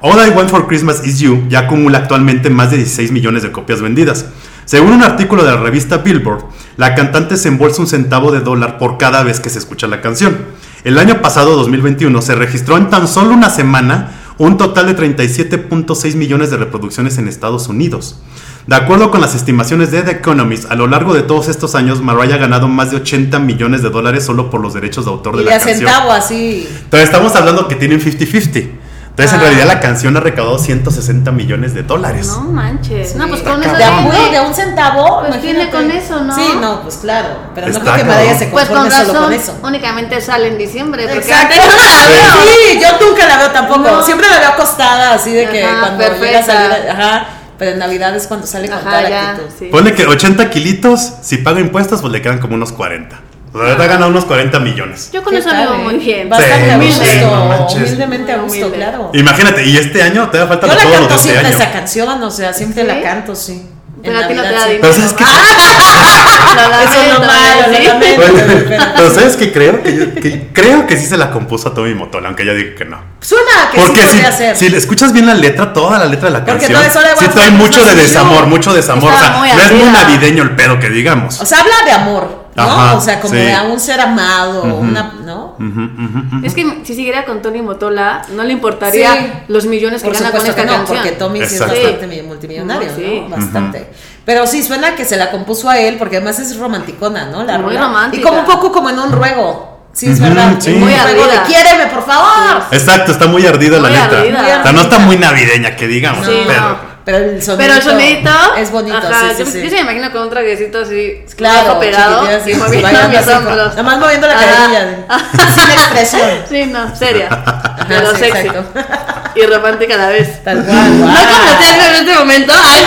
All 0.00 0.26
I 0.26 0.30
Want 0.30 0.48
for 0.48 0.68
Christmas 0.68 1.04
Is 1.04 1.18
You 1.18 1.46
ya 1.48 1.60
acumula 1.60 1.98
actualmente 1.98 2.50
más 2.50 2.70
de 2.70 2.76
16 2.76 3.10
millones 3.10 3.42
de 3.42 3.50
copias 3.50 3.80
vendidas. 3.82 4.26
Según 4.64 4.92
un 4.92 5.02
artículo 5.02 5.44
de 5.44 5.50
la 5.52 5.60
revista 5.60 5.98
Billboard, 5.98 6.44
la 6.76 6.94
cantante 6.94 7.36
se 7.36 7.48
embolsa 7.48 7.80
un 7.80 7.88
centavo 7.88 8.30
de 8.30 8.40
dólar 8.40 8.78
por 8.78 8.96
cada 8.98 9.24
vez 9.24 9.40
que 9.40 9.50
se 9.50 9.58
escucha 9.58 9.88
la 9.88 10.00
canción. 10.00 10.36
El 10.84 10.98
año 10.98 11.20
pasado, 11.20 11.56
2021, 11.56 12.22
se 12.22 12.36
registró 12.36 12.76
en 12.76 12.90
tan 12.90 13.08
solo 13.08 13.32
una 13.34 13.50
semana 13.50 14.12
un 14.38 14.56
total 14.56 14.86
de 14.86 14.94
37.6 14.96 16.14
millones 16.14 16.50
de 16.50 16.58
reproducciones 16.58 17.18
en 17.18 17.26
Estados 17.26 17.66
Unidos. 17.66 18.20
De 18.68 18.76
acuerdo 18.76 19.10
con 19.10 19.22
las 19.22 19.34
estimaciones 19.34 19.90
de 19.90 20.02
The 20.02 20.10
Economist, 20.10 20.70
a 20.70 20.74
lo 20.74 20.86
largo 20.88 21.14
de 21.14 21.22
todos 21.22 21.48
estos 21.48 21.74
años, 21.74 22.02
Mariah 22.02 22.34
ha 22.34 22.38
ganado 22.38 22.68
más 22.68 22.90
de 22.90 22.98
80 22.98 23.38
millones 23.38 23.82
de 23.82 23.88
dólares 23.88 24.26
solo 24.26 24.50
por 24.50 24.60
los 24.60 24.74
derechos 24.74 25.06
de 25.06 25.10
autor 25.10 25.36
de 25.36 25.42
Y 25.42 25.44
la 25.46 25.52
de 25.52 25.56
a 25.56 25.58
canción. 25.60 25.78
centavo 25.88 26.12
así. 26.12 26.68
Entonces 26.84 27.08
estamos 27.08 27.34
hablando 27.34 27.66
que 27.66 27.76
tienen 27.76 27.98
50-50. 27.98 28.68
Entonces 29.08 29.32
en 29.34 29.40
Ah. 29.40 29.42
realidad 29.44 29.66
la 29.68 29.80
canción 29.80 30.14
ha 30.18 30.20
recaudado 30.20 30.58
160 30.58 31.32
millones 31.32 31.72
de 31.72 31.82
dólares. 31.82 32.26
No 32.28 32.40
manches. 32.42 33.16
No, 33.16 33.26
pues 33.26 33.40
con 33.40 33.60
eso 33.62 33.74
De 33.74 33.84
puro, 34.04 34.30
de 34.32 34.40
un 34.46 34.54
centavo. 34.54 35.20
Pues 35.26 35.40
tiene 35.40 35.62
imagínate. 35.64 35.70
con 35.88 35.90
eso, 35.90 36.20
¿no? 36.24 36.34
Sí, 36.36 36.48
no, 36.60 36.82
pues 36.82 36.96
claro. 36.98 37.28
Pero 37.54 37.68
Está 37.68 37.78
no 37.78 37.84
creo 37.86 37.96
que. 37.96 38.04
Madaya 38.04 38.38
se 38.38 38.46
Pues 38.48 38.68
conforme 38.68 38.90
con 38.94 39.06
solo 39.06 39.20
con 39.22 39.32
eso. 39.32 39.56
únicamente 39.62 40.20
sale 40.20 40.48
en 40.48 40.58
diciembre. 40.58 41.04
Exacto. 41.04 41.32
antes 41.40 41.58
no 41.58 41.72
la 41.72 42.06
veo. 42.06 42.42
Sí, 42.44 42.80
yo 42.82 43.08
nunca 43.08 43.26
la 43.26 43.38
veo 43.38 43.50
tampoco. 43.50 43.80
No. 43.80 44.02
Siempre 44.04 44.28
la 44.28 44.38
veo 44.40 44.50
acostada, 44.50 45.14
así 45.14 45.32
de 45.32 45.48
que 45.48 45.64
Ajá, 45.64 45.80
cuando 45.80 45.98
llega 46.04 46.14
a 46.14 46.18
perfecta. 46.20 46.44
salir. 46.52 46.90
Ajá. 46.90 47.26
Pero 47.58 47.72
en 47.72 47.78
Navidad 47.78 48.14
es 48.16 48.26
cuando 48.26 48.46
sale 48.46 48.68
con 48.68 48.78
toda 48.78 48.92
Ajá, 48.92 49.02
la 49.02 49.08
ya. 49.10 49.30
actitud. 49.32 49.50
sí. 49.58 49.64
Ponle 49.70 49.92
que 49.94 50.06
80 50.06 50.48
kilitos, 50.50 51.12
si 51.22 51.38
paga 51.38 51.60
impuestos, 51.60 52.00
pues 52.00 52.12
le 52.12 52.22
quedan 52.22 52.38
como 52.38 52.54
unos 52.54 52.72
40. 52.72 53.20
O 53.52 53.58
sea, 53.64 53.72
ha 53.72 53.86
ganado 53.86 54.08
unos 54.10 54.24
40 54.26 54.58
millones. 54.60 55.10
Yo 55.10 55.22
con 55.22 55.32
¿Qué 55.32 55.38
eso 55.40 55.48
tal, 55.48 55.62
vivo 55.66 55.74
eh? 55.74 55.82
muy 55.84 55.96
bien. 55.96 56.28
Bastante 56.28 56.64
Sí, 56.64 56.70
a 56.70 56.80
sí, 56.80 56.88
gusto. 57.20 57.36
no 57.48 57.66
humildemente 57.66 58.32
a 58.32 58.36
Muy 58.36 58.44
gusto, 58.48 58.66
humilde. 58.66 58.76
claro. 58.86 59.10
Imagínate, 59.14 59.64
y 59.66 59.76
este 59.76 60.02
año 60.02 60.28
te 60.28 60.38
da 60.38 60.46
falta 60.46 60.66
Yo 60.66 60.74
la 60.74 60.78
todos 60.82 60.90
los 61.00 61.08
canto 61.08 61.14
de 61.14 61.20
siempre 61.30 61.46
año. 61.48 61.56
esa 61.56 61.72
canción, 61.72 62.22
o 62.22 62.30
sea, 62.30 62.52
siempre 62.52 62.82
¿Sí? 62.82 62.88
la 62.88 63.00
canto, 63.02 63.34
sí. 63.34 63.62
Pero 64.02 64.18
a 64.18 64.28
ti 64.28 64.34
no 64.34 64.42
te 64.42 64.52
da 64.52 64.64
dinero. 64.66 64.80
Pero 64.82 64.94
¿sabes 64.94 65.12
qué? 65.14 65.24
Ah. 65.26 66.54
Pero, 68.96 69.14
¿sabes 69.14 69.36
qué 69.36 69.52
creo? 69.52 69.82
Que, 69.82 69.96
yo- 69.96 70.14
que 70.14 70.48
creo 70.52 70.86
que 70.86 70.96
sí 70.96 71.06
se 71.06 71.16
la 71.16 71.30
compuso 71.30 71.68
a 71.68 71.74
Tommy 71.74 71.94
Motola, 71.94 72.28
aunque 72.28 72.42
ella 72.42 72.54
diga 72.54 72.74
que 72.76 72.84
no. 72.84 72.98
Suena 73.20 73.70
que 73.72 73.80
Porque 73.80 74.02
sí 74.08 74.18
si, 74.18 74.32
ser. 74.36 74.56
si 74.56 74.68
le 74.68 74.78
escuchas 74.78 75.12
bien 75.12 75.26
la 75.26 75.34
letra, 75.34 75.72
toda 75.72 75.98
la 75.98 76.06
letra 76.06 76.26
de 76.28 76.32
la 76.38 76.44
Porque 76.44 76.66
canción, 76.66 76.78
todo 76.80 76.88
eso 76.88 77.00
le 77.00 77.16
sí 77.16 77.28
trae 77.32 77.50
mucho 77.50 77.84
de 77.84 77.94
desamor, 77.94 78.46
mucho 78.46 78.72
desamor. 78.72 79.12
O 79.12 79.18
sea, 79.18 79.30
no 79.30 79.44
es 79.62 79.72
muy 79.72 79.90
navideño 79.90 80.42
el 80.42 80.50
pedo 80.56 80.78
que 80.78 80.90
digamos. 80.90 81.40
O 81.40 81.46
sea, 81.46 81.60
habla 81.60 81.74
de 81.84 81.92
amor, 81.92 82.37
¿no? 82.66 82.72
Ajá, 82.72 82.96
o 82.96 83.00
sea, 83.00 83.20
como 83.20 83.34
sí. 83.34 83.40
de 83.40 83.52
a 83.52 83.62
un 83.64 83.78
ser 83.80 84.00
amado, 84.00 84.62
una, 84.64 85.14
¿no? 85.24 85.56
Es 86.42 86.54
que 86.54 86.80
si 86.84 86.94
siguiera 86.94 87.24
con 87.24 87.40
Tony 87.42 87.62
Motola, 87.62 88.22
no 88.34 88.42
le 88.44 88.52
importaría 88.52 89.12
Sí. 89.14 89.32
los 89.48 89.66
millones 89.66 90.02
que 90.02 90.08
Por 90.08 90.16
gana 90.18 90.30
con 90.30 90.40
esta 90.46 90.54
que 90.54 90.66
no, 90.66 90.72
canción. 90.76 90.98
porque 90.98 91.12
Tommy 91.12 91.38
sí 91.46 91.54
es 91.54 91.60
bastante 91.60 92.06
mi- 92.06 92.22
multimillonario, 92.22 92.88
No, 92.90 92.96
sí. 92.96 93.24
¿no? 93.28 93.36
Bastante. 93.36 93.90
Pero 94.24 94.46
sí 94.46 94.62
suena 94.62 94.94
que 94.94 95.04
se 95.04 95.16
la 95.16 95.30
compuso 95.30 95.70
a 95.70 95.78
él, 95.78 95.96
porque 95.98 96.16
además 96.16 96.38
es 96.38 96.56
romanticona, 96.58 97.26
¿no? 97.26 97.44
La 97.44 97.58
Muy 97.58 97.74
rola. 97.74 97.86
romántica. 97.86 98.20
Y 98.20 98.24
como 98.24 98.40
un 98.40 98.46
poco 98.46 98.70
como 98.72 98.90
en 98.90 98.98
un 98.98 99.10
ruego. 99.12 99.78
Sí, 99.92 100.06
es 100.10 100.20
verdad. 100.20 100.54
sí. 100.60 100.70
Muy 100.72 100.92
ardida. 100.92 101.42
quiéreme, 101.44 101.86
por 101.86 102.04
favor. 102.04 102.62
Exacto, 102.70 103.10
está 103.10 103.26
muy 103.26 103.44
ardida 103.46 103.80
la 103.80 103.88
letra. 103.88 104.20
ardida. 104.20 104.58
O 104.60 104.62
sea, 104.62 104.72
no 104.72 104.80
está 104.82 104.98
muy 105.00 105.16
navideña 105.16 105.74
que 105.74 105.88
digamos, 105.88 106.26
pero 106.46 106.60
no. 106.60 106.87
Pero 107.08 107.24
el 107.24 107.42
sonido. 107.42 107.56
Pero 107.56 107.74
el 107.74 107.82
sonidito 107.82 108.30
es 108.58 108.70
bonito, 108.70 108.98
ajá, 108.98 109.30
sí, 109.30 109.36
sí, 109.36 109.38
yo, 109.38 109.46
sí. 109.50 109.62
yo 109.62 109.70
se 109.70 109.76
me 109.76 109.80
imagino 109.80 110.12
con 110.12 110.22
un 110.24 110.28
traguecito 110.28 110.78
así, 110.80 111.24
Claro, 111.36 111.80
pegado 111.80 112.20
chiquitilla, 112.20 112.36
así, 112.36 112.50
y 112.50 112.54
moviendo 112.54 112.82
bailando 112.82 113.08
mis 113.08 113.18
así, 113.18 113.30
hombros. 113.30 113.68
Nada 113.68 113.82
más 113.82 113.98
moviendo 113.98 114.26
la 114.26 114.34
carilla. 114.34 115.06
Sin 115.54 115.70
expresión. 115.70 116.30
Sí, 116.50 116.66
no, 116.66 116.94
seria, 116.94 117.30
pero 117.88 118.10
sí, 118.10 118.16
sexy 118.18 118.48
exacto. 118.48 118.80
y 119.36 119.46
romántica 119.46 119.94
a 119.94 119.96
la 119.96 120.08
vez. 120.08 120.44
Tal 120.44 120.62
cual. 120.62 121.00
No 121.00 121.06
wow. 121.06 121.16
conocerme 121.16 121.86
en 121.88 121.94
este 121.94 122.14
momento. 122.14 122.52
Ay. 122.54 122.86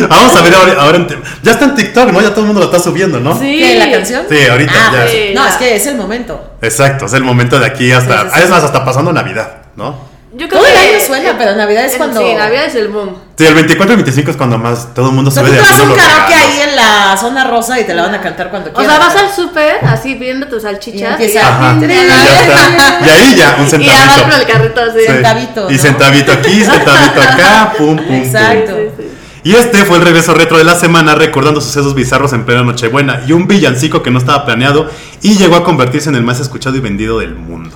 Vamos 0.08 0.34
a 0.34 0.42
ver 0.42 0.54
ahora, 0.56 0.72
ahora 0.82 1.06
ya 1.44 1.52
está 1.52 1.66
en 1.66 1.76
TikTok, 1.76 2.10
¿no? 2.10 2.20
Ya 2.20 2.30
todo 2.30 2.40
el 2.40 2.46
mundo 2.46 2.62
lo 2.62 2.66
está 2.66 2.80
subiendo, 2.80 3.20
¿no? 3.20 3.38
Sí. 3.38 3.58
¿Qué, 3.60 3.78
¿La 3.78 3.92
canción? 3.92 4.26
Sí, 4.28 4.44
ahorita 4.44 4.72
Ah, 4.74 4.90
ya. 4.92 5.08
sí. 5.08 5.30
No, 5.36 5.44
ya. 5.44 5.50
es 5.50 5.56
que 5.56 5.76
es 5.76 5.86
el 5.86 5.94
momento. 5.94 6.54
Exacto, 6.62 7.06
es 7.06 7.12
el 7.12 7.22
momento 7.22 7.60
de 7.60 7.66
aquí 7.66 7.92
hasta. 7.92 8.22
Sí, 8.22 8.26
sí, 8.26 8.34
sí. 8.38 8.42
Es 8.42 8.50
más, 8.50 8.64
hasta 8.64 8.84
pasando 8.84 9.12
Navidad, 9.12 9.58
¿no? 9.76 10.07
Yo 10.32 10.46
creo 10.46 10.60
Todo 10.60 10.66
el 10.66 10.74
que- 10.74 10.96
año 10.96 11.06
suena, 11.06 11.38
pero 11.38 11.56
Navidad 11.56 11.86
es 11.86 11.96
cuando- 11.96 12.20
Sí, 12.20 12.34
Navidad 12.34 12.64
es 12.66 12.74
el 12.74 12.88
boom. 12.88 13.16
Sí, 13.38 13.46
el 13.46 13.54
24 13.54 13.94
y 13.94 13.96
25 13.96 14.30
es 14.30 14.36
cuando 14.36 14.58
más 14.58 14.92
todo 14.94 15.08
el 15.08 15.14
mundo 15.14 15.30
O 15.30 15.32
se 15.32 15.40
tú 15.40 15.46
ve 15.46 15.52
de 15.52 15.60
vas 15.60 15.78
a 15.78 15.82
un 15.84 15.94
karaoke 15.94 16.34
ahí 16.34 16.60
en 16.68 16.76
la 16.76 17.16
zona 17.16 17.44
rosa 17.44 17.80
y 17.80 17.84
te 17.84 17.94
la 17.94 18.02
van 18.02 18.14
a 18.14 18.20
cantar 18.20 18.50
cuando 18.50 18.70
O 18.70 18.74
quieras. 18.74 18.96
sea, 18.96 19.06
vas 19.06 19.16
al 19.16 19.32
súper 19.34 19.78
así 19.86 20.16
pidiendo 20.16 20.46
tus 20.46 20.58
y 20.58 20.66
salchichas 20.66 21.18
Y 21.20 21.28
ya 21.32 21.40
está. 21.40 21.76
Y 21.80 23.08
ahí 23.08 23.34
ya, 23.36 23.56
un 23.58 23.66
y 23.80 23.86
ya 23.86 23.92
vas 23.94 24.14
centavito. 24.14 24.22
por 24.24 24.40
el 24.40 24.46
carrito 24.46 24.80
así. 24.82 24.98
Sí. 25.00 25.06
Centavito, 25.06 25.70
Y 25.70 25.78
centavito 25.78 26.32
aquí, 26.32 26.64
centavito 26.64 27.22
acá, 27.22 27.72
pum, 27.78 27.96
pum, 27.96 28.06
pum. 28.06 28.14
Exacto. 28.16 28.76
Sí, 28.76 28.82
sí, 28.96 29.02
sí. 29.02 29.08
Y 29.44 29.54
este 29.54 29.84
fue 29.84 29.96
el 29.98 30.04
regreso 30.04 30.34
retro 30.34 30.58
de 30.58 30.64
la 30.64 30.74
semana, 30.74 31.14
recordando 31.14 31.60
sucesos 31.60 31.94
bizarros 31.94 32.32
en 32.34 32.44
plena 32.44 32.62
Nochebuena 32.64 33.22
y 33.26 33.32
un 33.32 33.46
villancico 33.46 34.02
que 34.02 34.10
no 34.10 34.18
estaba 34.18 34.44
planeado 34.44 34.90
y 35.22 35.38
llegó 35.38 35.56
a 35.56 35.64
convertirse 35.64 36.08
en 36.10 36.16
el 36.16 36.22
más 36.22 36.40
escuchado 36.40 36.76
y 36.76 36.80
vendido 36.80 37.20
del 37.20 37.34
mundo. 37.34 37.74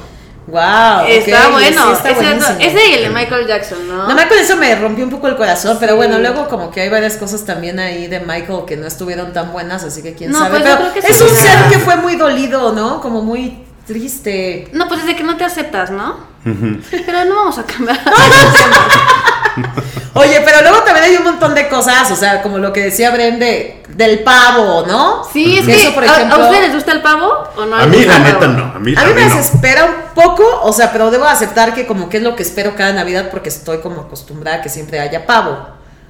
Wow. 0.53 1.07
Está 1.09 1.49
bueno. 1.49 1.87
sí 1.87 1.93
está 1.93 2.11
ese, 2.11 2.67
ese 2.67 2.91
y 2.91 2.93
el 2.93 3.03
de 3.05 3.09
Michael 3.09 3.47
Jackson, 3.47 3.89
¿no? 3.89 4.07
No, 4.07 4.15
Michael, 4.15 4.41
eso 4.41 4.55
me 4.59 4.75
rompió 4.77 5.03
un 5.03 5.11
poco 5.11 5.27
el 5.29 5.37
corazón, 5.37 5.79
pero 5.81 5.97
bueno, 5.97 6.19
luego 6.19 6.47
como 6.47 6.71
que 6.71 6.83
hay 6.83 6.91
varias 6.91 7.17
cosas 7.17 7.47
también 7.47 7.79
ahí 7.81 8.07
de 8.07 8.21
Michael 8.21 8.65
que 8.67 8.77
no 8.77 8.87
estuvieron 8.87 9.33
tan 9.33 9.51
buenas, 9.51 9.83
así 9.83 10.03
que 10.03 10.13
quién 10.15 10.31
No, 10.31 10.41
sabe. 10.41 10.51
pues 10.61 10.65
yo 10.65 10.77
pero 10.77 10.91
creo 10.91 11.05
que 11.05 11.11
es 11.11 11.23
un 11.23 11.29
ser 11.31 11.59
que 11.71 11.79
fue 11.79 11.97
muy 11.97 12.17
dolido, 12.17 12.73
¿no? 12.73 13.01
Como 13.01 13.23
muy 13.23 13.65
triste. 13.87 14.69
No, 14.73 14.89
pues 14.89 15.01
desde 15.01 15.17
que 15.17 15.25
no 15.25 15.39
te 15.39 15.45
aceptas, 15.45 15.91
¿no? 15.91 16.19
Pero 16.45 17.25
no 17.25 17.35
vamos 17.37 17.59
a 17.59 17.65
cambiar. 17.65 17.99
Oye, 20.15 20.43
pero 20.45 20.61
luego 20.63 20.79
también 20.85 21.05
hay 21.07 21.17
un 21.17 21.25
montón 21.25 21.55
de 21.55 21.69
cosas, 21.69 22.11
o 22.11 22.17
sea, 22.17 22.43
como 22.43 22.59
lo 22.59 22.73
que 22.73 22.81
decía 22.81 23.11
Bren 23.11 23.39
de, 23.39 23.83
del 23.89 24.21
pavo, 24.23 24.85
¿no? 24.87 25.25
Sí, 25.33 25.59
es 25.59 25.67
Que 25.67 25.77
eso, 25.77 25.95
por 25.95 26.05
¿a- 26.05 26.07
ejemplo, 26.07 26.37
¿a, 26.37 26.47
ustedes 26.47 26.63
les 26.67 26.75
gusta 26.75 26.93
el 26.93 27.01
pavo 27.03 27.33
o 27.57 27.65
no? 27.65 27.77
A 27.77 27.87
mí, 27.87 28.05
la 28.05 28.19
neta, 28.19 28.47
no. 28.49 28.73
A 28.75 28.79
mí, 28.79 28.95
A 28.97 29.05
mí 29.05 29.15
me 29.15 29.25
no. 29.27 29.35
desespera 29.35 29.85
un 29.87 30.15
poco, 30.15 30.43
o 30.63 30.73
sea, 30.73 30.93
pero 30.93 31.11
debo 31.11 31.25
aceptar 31.25 31.75
que 31.75 31.87
como 31.87 32.09
que 32.09 32.19
es 32.19 32.23
lo 32.23 32.37
que 32.37 32.43
espero 32.43 32.75
cada 32.77 32.93
Navidad 32.93 33.29
porque 33.31 33.49
estoy 33.49 33.79
como 33.79 34.03
acostumbrada 34.03 34.59
a 34.59 34.61
que 34.63 34.69
siempre 34.69 35.01
haya 35.01 35.25
pavo, 35.25 35.57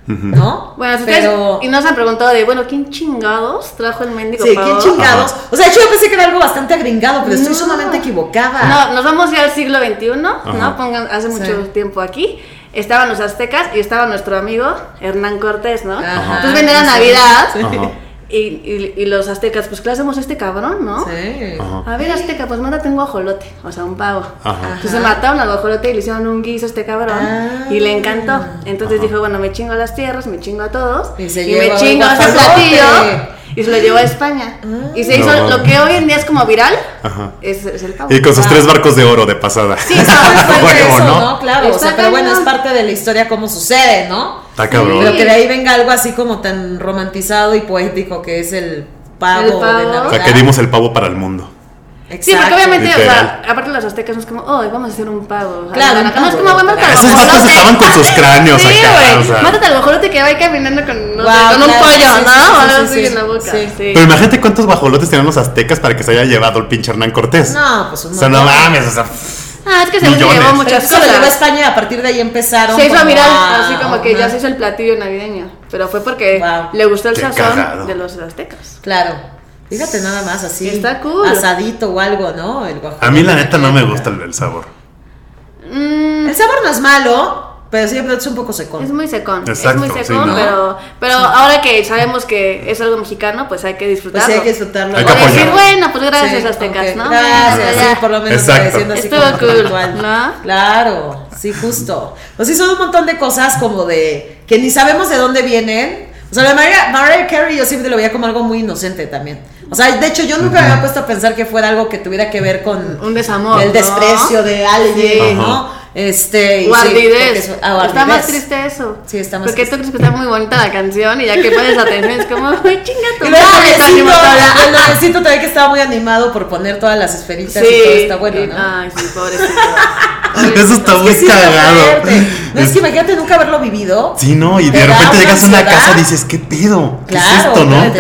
¿no? 0.08 0.74
Bueno, 0.76 0.96
si 0.96 1.04
ustedes- 1.04 1.20
pero... 1.20 1.60
y 1.62 1.68
nos 1.68 1.84
han 1.86 1.94
preguntado 1.94 2.32
de, 2.32 2.42
bueno, 2.44 2.64
¿quién 2.68 2.90
chingados 2.90 3.76
trajo 3.76 4.02
el 4.02 4.10
mendigo 4.10 4.44
Sí, 4.44 4.52
pavo? 4.54 4.66
¿quién 4.66 4.94
chingados? 4.94 5.32
O 5.52 5.56
sea, 5.56 5.70
yo 5.70 5.80
pensé 5.88 6.08
que 6.08 6.14
era 6.14 6.24
algo 6.24 6.40
bastante 6.40 6.74
agringado, 6.74 7.22
pero 7.22 7.36
estoy 7.36 7.52
No. 7.52 7.58
sumamente 7.58 7.98
equivocada. 7.98 8.64
No, 8.88 8.94
nos 8.94 9.04
vamos 9.04 9.30
ya 9.30 9.44
al 9.44 9.52
siglo 9.52 9.78
XXI, 9.78 10.10
Ajá. 10.10 10.52
¿no? 10.58 10.76
Pongan, 10.76 11.06
hace 11.06 11.30
Sí. 11.30 11.38
mucho 11.38 11.68
tiempo 11.68 12.00
aquí. 12.00 12.42
Estaban 12.72 13.08
los 13.08 13.20
aztecas 13.20 13.66
y 13.74 13.80
estaba 13.80 14.06
nuestro 14.06 14.36
amigo 14.36 14.66
Hernán 15.00 15.38
Cortés, 15.38 15.84
¿no? 15.84 15.98
Ajá. 15.98 16.36
Entonces 16.36 16.54
vendía 16.54 16.82
la. 16.82 16.84
Navidad 16.84 17.48
Sí. 17.52 17.60
Y, 18.28 18.36
y- 18.38 18.94
y 18.96 19.04
los 19.04 19.28
aztecas, 19.28 19.68
pues, 19.68 19.82
¿qué 19.82 19.88
le 19.88 19.92
hacemos 19.92 20.16
a 20.16 20.20
este 20.20 20.38
cabrón, 20.38 20.86
no? 20.86 21.04
Sí. 21.04 21.58
Ajá. 21.60 21.82
A 21.94 21.96
ver, 21.98 22.10
azteca, 22.12 22.46
pues 22.46 22.60
mándate 22.60 22.88
un 22.88 22.94
guajolote, 22.94 23.44
o 23.62 23.70
sea, 23.70 23.84
un 23.84 23.94
pavo. 23.98 24.22
Ajá. 24.42 24.76
Entonces 24.76 24.98
mataron 25.02 25.38
al 25.38 25.48
guajolote 25.48 25.90
y 25.90 25.92
le 25.92 25.98
hicieron 25.98 26.26
un 26.26 26.40
guiso 26.42 26.64
a 26.64 26.68
este 26.70 26.86
cabrón 26.86 27.18
Ah. 27.20 27.66
y 27.68 27.78
le 27.78 27.92
encantó. 27.94 28.40
Entonces 28.64 29.02
dijo, 29.02 29.18
bueno, 29.18 29.38
me 29.38 29.52
chingo 29.52 29.74
las 29.74 29.94
tierras, 29.94 30.26
me 30.26 30.40
chingo 30.40 30.62
a 30.62 30.70
todos 30.70 31.10
Y 31.18 31.24
y, 31.24 31.54
me 31.56 31.74
chingo 31.76 32.06
ese 32.06 32.16
guajolote. 32.16 32.32
platillo 32.32 32.84
y 33.56 33.62
se 33.64 33.70
lo 33.70 33.78
llevó 33.78 33.96
a 33.98 34.02
España. 34.02 34.58
Y 34.94 35.04
se 35.04 35.16
hizo 35.18 35.30
No. 35.34 35.48
lo 35.50 35.62
que 35.62 35.78
hoy 35.78 35.94
en 35.96 36.06
día 36.06 36.16
es 36.16 36.24
como 36.24 36.44
viral, 36.46 36.74
Ajá. 37.02 37.32
es, 37.42 37.64
es 37.66 37.82
el 37.82 37.94
pavo. 37.94 38.12
Y 38.12 38.20
con 38.22 38.34
sus 38.34 38.46
tres 38.46 38.66
barcos 38.66 38.96
de 38.96 39.04
oro 39.04 39.26
de 39.26 39.34
pasada. 39.34 39.76
Sí, 39.78 39.94
Huevo, 39.94 40.68
eso, 40.96 41.04
¿no? 41.04 41.20
¿no? 41.20 41.38
Claro, 41.40 41.74
o 41.74 41.78
sea, 41.78 41.94
pero 41.96 42.10
bueno, 42.10 42.32
es 42.32 42.38
parte 42.40 42.70
de 42.70 42.82
la 42.82 42.90
historia 42.90 43.28
cómo 43.28 43.48
sucede, 43.48 44.08
¿no? 44.08 44.42
Está 44.50 44.68
cabrón. 44.70 44.98
Pero 45.00 45.16
que 45.16 45.24
de 45.24 45.30
ahí 45.30 45.46
venga 45.48 45.74
algo 45.74 45.90
así 45.90 46.12
como 46.12 46.38
tan 46.40 46.78
romantizado 46.80 47.54
y 47.54 47.60
poético 47.62 48.22
que 48.22 48.40
es 48.40 48.52
el 48.52 48.86
pavo, 49.18 49.46
El 49.46 49.52
pavo. 49.52 49.64
de 49.78 49.84
Navidad. 49.84 50.06
O 50.06 50.10
sea, 50.10 50.24
que 50.24 50.32
dimos 50.32 50.58
el 50.58 50.68
pavo 50.68 50.92
para 50.92 51.06
el 51.06 51.16
mundo. 51.16 51.50
Sí, 52.20 52.34
porque 52.36 52.54
obviamente, 52.54 52.88
o 52.88 52.98
Literal. 52.98 53.40
sea, 53.42 53.50
aparte 53.52 53.70
los 53.70 53.84
aztecas 53.84 54.16
no 54.16 54.20
es 54.20 54.26
como, 54.26 54.42
oh, 54.42 54.68
vamos 54.70 54.90
a 54.90 54.92
hacer 54.92 55.08
un 55.08 55.26
pavo. 55.26 55.60
O 55.60 55.64
sea, 55.64 55.72
Claro, 55.72 56.02
no, 56.02 56.08
es 56.28 56.34
como, 56.34 56.54
bueno, 56.54 56.72
Esos 56.76 57.14
vatos 57.14 57.44
estaban 57.46 57.76
con 57.76 57.92
sus 57.92 58.06
cráneos 58.08 58.60
sí, 58.62 58.68
acá, 58.84 59.18
o 59.20 59.24
sea. 59.24 59.42
Mátate 59.42 59.66
al 59.66 59.72
guajolote 59.74 60.10
que 60.10 60.20
va 60.20 60.28
ahí 60.28 60.36
caminando 60.36 60.84
con, 60.84 61.16
no 61.16 61.22
sé, 61.24 61.30
Guau, 61.30 61.52
con 61.52 61.62
un 61.62 61.68
claro, 61.68 61.84
pollo, 61.84 61.96
sí, 61.96 62.24
¿no? 62.24 62.32
sí, 62.32 62.50
o 62.52 62.84
así 62.84 62.94
sí, 62.94 63.06
en 63.06 63.14
la 63.14 63.22
boca. 63.24 63.40
sí. 63.50 63.58
Sí. 63.76 63.90
Pero 63.94 64.02
imagínate 64.02 64.40
cuántos 64.40 64.66
guajolotes 64.66 65.08
tenían 65.10 65.26
los 65.26 65.36
aztecas 65.36 65.80
para 65.80 65.96
que 65.96 66.02
se 66.02 66.10
haya 66.12 66.24
llevado 66.24 66.58
el 66.58 66.66
pinche 66.66 66.90
Hernán 66.90 67.10
Cortés. 67.12 67.52
No, 67.52 67.86
pues 67.90 68.04
un 68.04 68.12
O 68.14 68.18
sea, 68.18 68.28
no 68.28 68.42
mames, 68.44 68.86
o 68.86 68.90
sea. 68.90 69.06
Ah, 69.64 69.84
es 69.84 69.90
que 69.90 70.00
se 70.00 70.10
llevó 70.10 70.32
muchas 70.54 70.82
eso 70.82 70.98
lo 70.98 71.04
llevó 71.04 71.14
a 71.14 71.18
cosas. 71.20 71.34
España 71.34 71.60
y 71.60 71.62
a 71.62 71.74
partir 71.76 72.02
de 72.02 72.08
ahí 72.08 72.20
empezaron. 72.20 72.74
Se 72.76 72.84
hizo 72.86 72.94
como 72.96 73.06
viral, 73.06 73.30
así 73.64 73.74
como 73.76 74.02
que 74.02 74.16
ya 74.16 74.28
se 74.28 74.38
hizo 74.38 74.48
el 74.48 74.56
platillo 74.56 74.96
navideño. 74.98 75.48
Pero 75.70 75.86
fue 75.88 76.02
porque 76.02 76.40
Wow. 76.40 76.70
le 76.72 76.84
gustó 76.86 77.10
el 77.10 77.14
Qué 77.14 77.20
sazón 77.20 77.36
cagado. 77.54 77.86
de 77.86 77.94
los 77.94 78.16
aztecas. 78.18 78.78
Claro. 78.82 79.14
Fíjate 79.72 80.00
nada 80.00 80.22
más 80.22 80.44
así. 80.44 80.68
Está 80.68 81.00
cool. 81.00 81.26
Asadito 81.26 81.90
o 81.90 82.00
algo, 82.00 82.32
¿no? 82.32 82.66
El 82.66 82.78
guajolote 82.80 83.06
A 83.06 83.10
mí 83.10 83.22
la 83.22 83.34
neta 83.34 83.58
no 83.58 83.72
me 83.72 83.82
gusta 83.84 84.10
el, 84.10 84.20
el 84.22 84.34
sabor. 84.34 84.64
Mm, 85.70 86.28
El 86.28 86.34
sabor 86.34 86.56
no 86.64 86.70
es 86.70 86.80
malo, 86.80 87.48
pero 87.70 87.88
sí 87.88 87.96
es 87.96 88.26
un 88.26 88.34
poco 88.34 88.52
secón. 88.52 88.84
es 88.84 88.90
muy 88.92 89.08
secón. 89.08 89.44
Exacto, 89.46 89.84
es 89.84 89.90
muy 89.92 89.98
sí, 89.98 90.04
secón, 90.04 90.28
¿no? 90.28 90.34
pero, 90.34 90.76
pero 91.00 91.14
ahora 91.14 91.60
que 91.62 91.82
sabemos 91.84 92.24
que 92.26 92.70
es 92.70 92.80
algo 92.82 92.98
mexicano, 92.98 93.48
pues 93.48 93.64
hay 93.64 93.74
que 93.74 93.86
Pues 93.86 93.90
disfrutarlo. 93.96 94.26
sí 94.26 94.32
hay 94.34 94.40
que 94.40 94.48
disfrutarlo. 94.50 94.98
Hay 94.98 95.04
que 95.04 95.14
decir, 95.14 95.50
bueno, 95.50 95.88
pues 95.92 96.04
gracias 96.04 96.42
Sí, 96.42 96.46
aztecas, 96.48 96.88
ok, 96.90 96.96
¿no? 96.96 97.08
Gracias, 97.08 97.76
sí, 97.76 97.96
por 98.00 98.10
lo 98.10 98.20
menos 98.20 98.42
pareciendo 98.42 98.94
así 98.94 99.02
Estuvo 99.08 99.22
como 99.22 99.38
cool, 99.38 99.60
puntual. 99.62 100.02
¿no? 100.02 100.32
Claro, 100.42 101.26
sí, 101.38 101.52
justo. 101.54 102.14
Pues 102.36 102.48
sí, 102.48 102.54
son 102.54 102.70
un 102.70 102.78
montón 102.78 103.06
de 103.06 103.16
cosas 103.18 103.56
como 103.56 103.84
de 103.86 104.42
que 104.46 104.58
ni 104.58 104.68
sabemos 104.70 105.08
de 105.08 105.16
dónde 105.16 105.40
vienen. 105.42 106.11
O 106.32 106.34
sea, 106.34 106.44
la 106.44 106.54
Mariah, 106.54 106.88
Mariah 106.90 107.26
Carey 107.26 107.58
yo 107.58 107.66
siempre 107.66 107.90
lo 107.90 107.96
veía 107.98 108.10
como 108.10 108.24
algo 108.24 108.42
muy 108.42 108.60
inocente 108.60 109.06
también. 109.06 109.40
O 109.70 109.74
sea, 109.74 109.94
de 109.98 110.06
hecho 110.06 110.22
yo 110.24 110.38
nunca 110.38 110.60
me 110.62 110.66
había 110.66 110.80
puesto 110.80 111.00
a 111.00 111.06
pensar 111.06 111.34
que 111.34 111.44
fuera 111.44 111.68
algo 111.68 111.88
que 111.90 111.98
tuviera 111.98 112.30
que 112.30 112.40
ver 112.40 112.62
con 112.62 112.98
Un 113.04 113.12
desamor, 113.12 113.60
el 113.60 113.68
¿no? 113.68 113.72
desprecio 113.74 114.42
de 114.42 114.64
alguien, 114.66 115.28
Sí. 115.28 115.34
¿no? 115.34 115.68
Este, 115.94 116.62
y 116.62 116.64
sí, 116.64 117.50
ah, 117.60 117.84
está 117.86 118.06
más 118.06 118.26
triste 118.26 118.66
eso. 118.66 118.96
Sí, 119.06 119.18
está 119.18 119.38
más 119.38 119.48
Porque 119.48 119.66
triste. 119.66 119.76
tú 119.76 119.82
crees 119.82 119.90
que 119.94 120.02
está 120.02 120.16
muy 120.16 120.26
bonita 120.26 120.56
la 120.56 120.72
canción 120.72 121.20
y 121.20 121.26
ya 121.26 121.34
que 121.40 121.50
pones 121.50 121.76
atención 121.76 122.18
es 122.20 122.26
como, 122.26 122.48
ay, 122.48 122.80
chinga 122.82 123.08
tu 123.18 123.26
el 123.26 123.32
noviecito 124.72 125.12
también 125.22 125.40
que 125.40 125.46
estaba 125.46 125.68
muy 125.68 125.80
animado 125.80 126.32
por 126.32 126.48
poner 126.48 126.78
todas 126.80 126.98
las 126.98 127.14
esferitas 127.14 127.62
y 127.62 127.82
todo 127.84 127.94
está 127.94 128.16
bueno, 128.16 128.40
y- 128.40 128.46
¿no? 128.46 128.54
Ay, 128.56 128.88
sí, 128.96 129.04
pobrecito. 129.14 129.52
Eso 130.54 130.74
está 130.74 130.92
Es 130.94 130.98
muy 131.00 131.12
que 131.12 131.18
está 131.18 131.34
cagado. 131.34 132.02
No 132.54 132.60
es 132.60 132.66
Es- 132.68 132.72
que 132.72 132.78
imagínate 132.78 133.16
nunca 133.16 133.34
haberlo 133.34 133.60
vivido. 133.60 134.14
Sí, 134.18 134.34
no, 134.34 134.60
y 134.60 134.70
de 134.70 134.86
repente 134.86 135.18
llegas 135.18 135.42
a 135.44 135.46
una 135.46 135.64
casa 135.64 135.92
y 135.94 135.98
dices, 135.98 136.24
¿qué 136.24 136.38
pedo? 136.38 137.00
¿Qué 137.06 137.16
es 137.16 137.22
Claro, 137.22 137.50
esto, 137.52 137.64
no? 137.66 137.76
poner 137.76 137.94